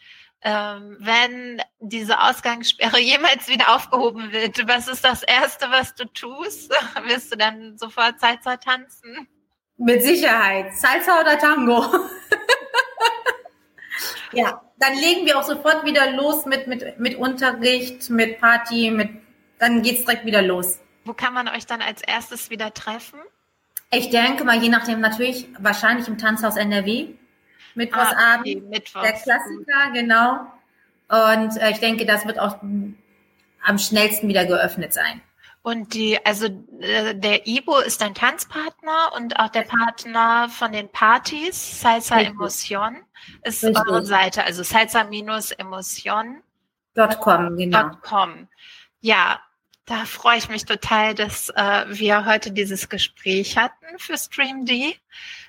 ähm, 0.42 0.96
wenn 1.00 1.62
diese 1.80 2.20
Ausgangssperre 2.20 2.98
jemals 3.00 3.48
wieder 3.48 3.74
aufgehoben 3.74 4.32
wird, 4.32 4.66
was 4.68 4.88
ist 4.88 5.04
das 5.04 5.22
Erste, 5.22 5.70
was 5.70 5.94
du 5.94 6.04
tust? 6.06 6.70
Wirst 7.04 7.32
du 7.32 7.36
dann 7.36 7.76
sofort 7.76 8.20
Salsa 8.20 8.56
tanzen? 8.56 9.28
Mit 9.76 10.02
Sicherheit. 10.02 10.74
Salsa 10.74 11.20
oder 11.20 11.38
Tango? 11.38 11.82
ja, 14.32 14.62
dann 14.78 14.94
legen 14.94 15.26
wir 15.26 15.38
auch 15.38 15.44
sofort 15.44 15.84
wieder 15.84 16.12
los 16.12 16.46
mit, 16.46 16.66
mit, 16.66 16.98
mit 16.98 17.16
Unterricht, 17.16 18.10
mit 18.10 18.40
Party, 18.40 18.90
mit, 18.90 19.10
dann 19.58 19.82
geht's 19.82 20.04
direkt 20.04 20.24
wieder 20.24 20.42
los. 20.42 20.80
Wo 21.04 21.14
kann 21.14 21.32
man 21.32 21.48
euch 21.48 21.66
dann 21.66 21.80
als 21.80 22.02
erstes 22.02 22.50
wieder 22.50 22.74
treffen? 22.74 23.20
Ich 23.90 24.10
denke 24.10 24.44
mal, 24.44 24.62
je 24.62 24.68
nachdem 24.68 25.00
natürlich, 25.00 25.48
wahrscheinlich 25.58 26.08
im 26.08 26.18
Tanzhaus 26.18 26.56
NRW. 26.56 27.14
Mittwochsabend. 27.78 28.46
Ah, 28.46 28.68
Mittwochs. 28.68 29.02
Der 29.02 29.12
Klassiker, 29.12 29.90
genau. 29.94 30.40
Und 31.08 31.56
äh, 31.56 31.70
ich 31.70 31.78
denke, 31.78 32.04
das 32.04 32.26
wird 32.26 32.38
auch 32.38 32.58
am 32.60 33.78
schnellsten 33.78 34.28
wieder 34.28 34.44
geöffnet 34.44 34.92
sein. 34.92 35.22
Und 35.62 35.94
die, 35.94 36.24
also 36.24 36.46
äh, 36.80 37.14
der 37.14 37.46
Ibo 37.46 37.78
ist 37.78 38.00
dein 38.00 38.14
Tanzpartner 38.14 39.12
und 39.16 39.38
auch 39.38 39.48
der 39.48 39.62
Partner 39.62 40.48
von 40.48 40.72
den 40.72 40.88
Partys, 40.90 41.80
Salsa. 41.80 42.20
Emotion, 42.20 42.96
ist 43.42 43.64
Richtig. 43.64 43.86
eure 43.86 44.04
Seite, 44.04 44.44
also 44.44 44.62
salsa-emotion.com, 44.62 47.56
genau. 47.56 47.90
.com. 48.02 48.48
Ja, 49.00 49.40
da 49.84 50.04
freue 50.04 50.38
ich 50.38 50.48
mich 50.48 50.64
total, 50.64 51.14
dass 51.14 51.50
äh, 51.50 51.84
wir 51.88 52.26
heute 52.26 52.50
dieses 52.52 52.88
Gespräch 52.88 53.56
hatten 53.56 53.98
für 53.98 54.18
StreamD. 54.18 54.98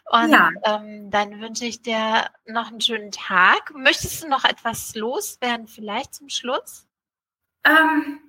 Und 0.10 0.32
ja. 0.32 0.50
ähm, 0.64 1.12
dann 1.12 1.40
wünsche 1.40 1.66
ich 1.66 1.84
dir 1.84 2.26
noch 2.48 2.70
einen 2.70 2.82
schönen 2.82 3.12
Tag. 3.12 3.72
Möchtest 3.76 4.24
du 4.24 4.28
noch 4.28 4.44
etwas 4.44 4.96
loswerden, 4.96 5.68
vielleicht 5.68 6.16
zum 6.16 6.30
Schluss? 6.30 6.88
Ähm, 7.64 8.20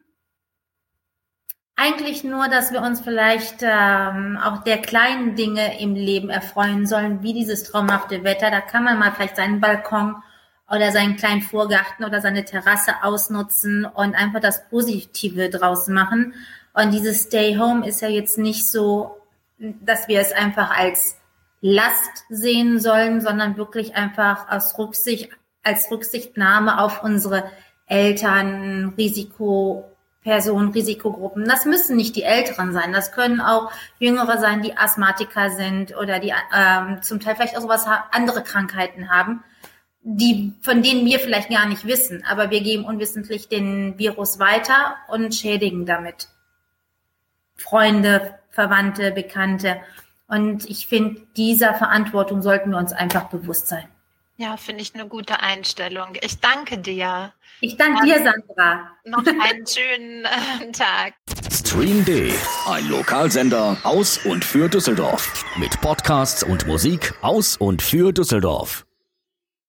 eigentlich 1.76 2.22
nur, 2.22 2.48
dass 2.48 2.70
wir 2.70 2.82
uns 2.82 3.00
vielleicht 3.00 3.62
ähm, 3.62 4.38
auch 4.42 4.62
der 4.62 4.82
kleinen 4.82 5.36
Dinge 5.36 5.80
im 5.80 5.94
Leben 5.94 6.28
erfreuen 6.28 6.86
sollen, 6.86 7.22
wie 7.22 7.32
dieses 7.32 7.64
traumhafte 7.64 8.24
Wetter. 8.24 8.50
Da 8.50 8.60
kann 8.60 8.84
man 8.84 8.98
mal 8.98 9.12
vielleicht 9.12 9.36
seinen 9.36 9.60
Balkon 9.60 10.22
oder 10.68 10.92
seinen 10.92 11.16
kleinen 11.16 11.40
Vorgarten 11.40 12.04
oder 12.04 12.20
seine 12.20 12.44
Terrasse 12.44 13.02
ausnutzen 13.02 13.86
und 13.86 14.14
einfach 14.14 14.40
das 14.40 14.68
Positive 14.68 15.48
draus 15.48 15.88
machen. 15.88 16.34
Und 16.74 16.90
dieses 16.90 17.22
Stay 17.22 17.56
Home 17.56 17.88
ist 17.88 18.02
ja 18.02 18.08
jetzt 18.08 18.36
nicht 18.36 18.68
so, 18.68 19.16
dass 19.58 20.08
wir 20.08 20.20
es 20.20 20.32
einfach 20.32 20.76
als 20.76 21.19
Last 21.60 22.24
sehen 22.28 22.80
sollen, 22.80 23.20
sondern 23.20 23.56
wirklich 23.56 23.94
einfach 23.94 24.48
aus 24.50 24.78
Rücksicht, 24.78 25.30
als 25.62 25.90
Rücksichtnahme 25.90 26.80
auf 26.80 27.02
unsere 27.02 27.50
Eltern, 27.86 28.94
Risiko, 28.96 29.90
Personen, 30.22 30.70
Risikogruppen. 30.70 31.46
Das 31.46 31.64
müssen 31.64 31.96
nicht 31.96 32.14
die 32.14 32.22
Älteren 32.22 32.72
sein. 32.72 32.92
Das 32.92 33.12
können 33.12 33.40
auch 33.40 33.70
Jüngere 33.98 34.38
sein, 34.38 34.62
die 34.62 34.76
Asthmatiker 34.76 35.50
sind 35.50 35.96
oder 35.96 36.18
die 36.18 36.32
ähm, 36.54 37.02
zum 37.02 37.20
Teil 37.20 37.36
vielleicht 37.36 37.56
auch 37.56 37.62
sowas 37.62 37.86
andere 38.10 38.42
Krankheiten 38.42 39.10
haben, 39.10 39.42
die 40.02 40.54
von 40.60 40.82
denen 40.82 41.06
wir 41.06 41.20
vielleicht 41.20 41.50
gar 41.50 41.66
nicht 41.66 41.86
wissen. 41.86 42.22
Aber 42.28 42.50
wir 42.50 42.60
geben 42.60 42.84
unwissentlich 42.84 43.48
den 43.48 43.98
Virus 43.98 44.38
weiter 44.38 44.96
und 45.08 45.34
schädigen 45.34 45.86
damit 45.86 46.28
Freunde, 47.56 48.38
Verwandte, 48.50 49.12
Bekannte. 49.12 49.80
Und 50.30 50.70
ich 50.70 50.86
finde, 50.86 51.20
dieser 51.36 51.74
Verantwortung 51.74 52.40
sollten 52.40 52.70
wir 52.70 52.78
uns 52.78 52.92
einfach 52.92 53.24
bewusst 53.30 53.66
sein. 53.66 53.88
Ja, 54.36 54.56
finde 54.56 54.80
ich 54.80 54.94
eine 54.94 55.06
gute 55.06 55.40
Einstellung. 55.40 56.14
Ich 56.22 56.38
danke 56.40 56.78
dir. 56.78 57.32
Ich 57.60 57.76
danke 57.76 58.06
dir, 58.06 58.22
Sandra. 58.22 58.90
Noch 59.04 59.26
einen 59.26 59.66
schönen 59.66 60.24
äh, 60.24 60.72
Tag. 60.72 61.14
Stream 61.52 62.04
D, 62.04 62.32
ein 62.68 62.88
Lokalsender 62.88 63.76
aus 63.82 64.24
und 64.24 64.44
für 64.44 64.68
Düsseldorf. 64.68 65.44
Mit 65.58 65.78
Podcasts 65.80 66.42
und 66.42 66.66
Musik 66.66 67.12
aus 67.22 67.56
und 67.56 67.82
für 67.82 68.12
Düsseldorf. 68.12 68.86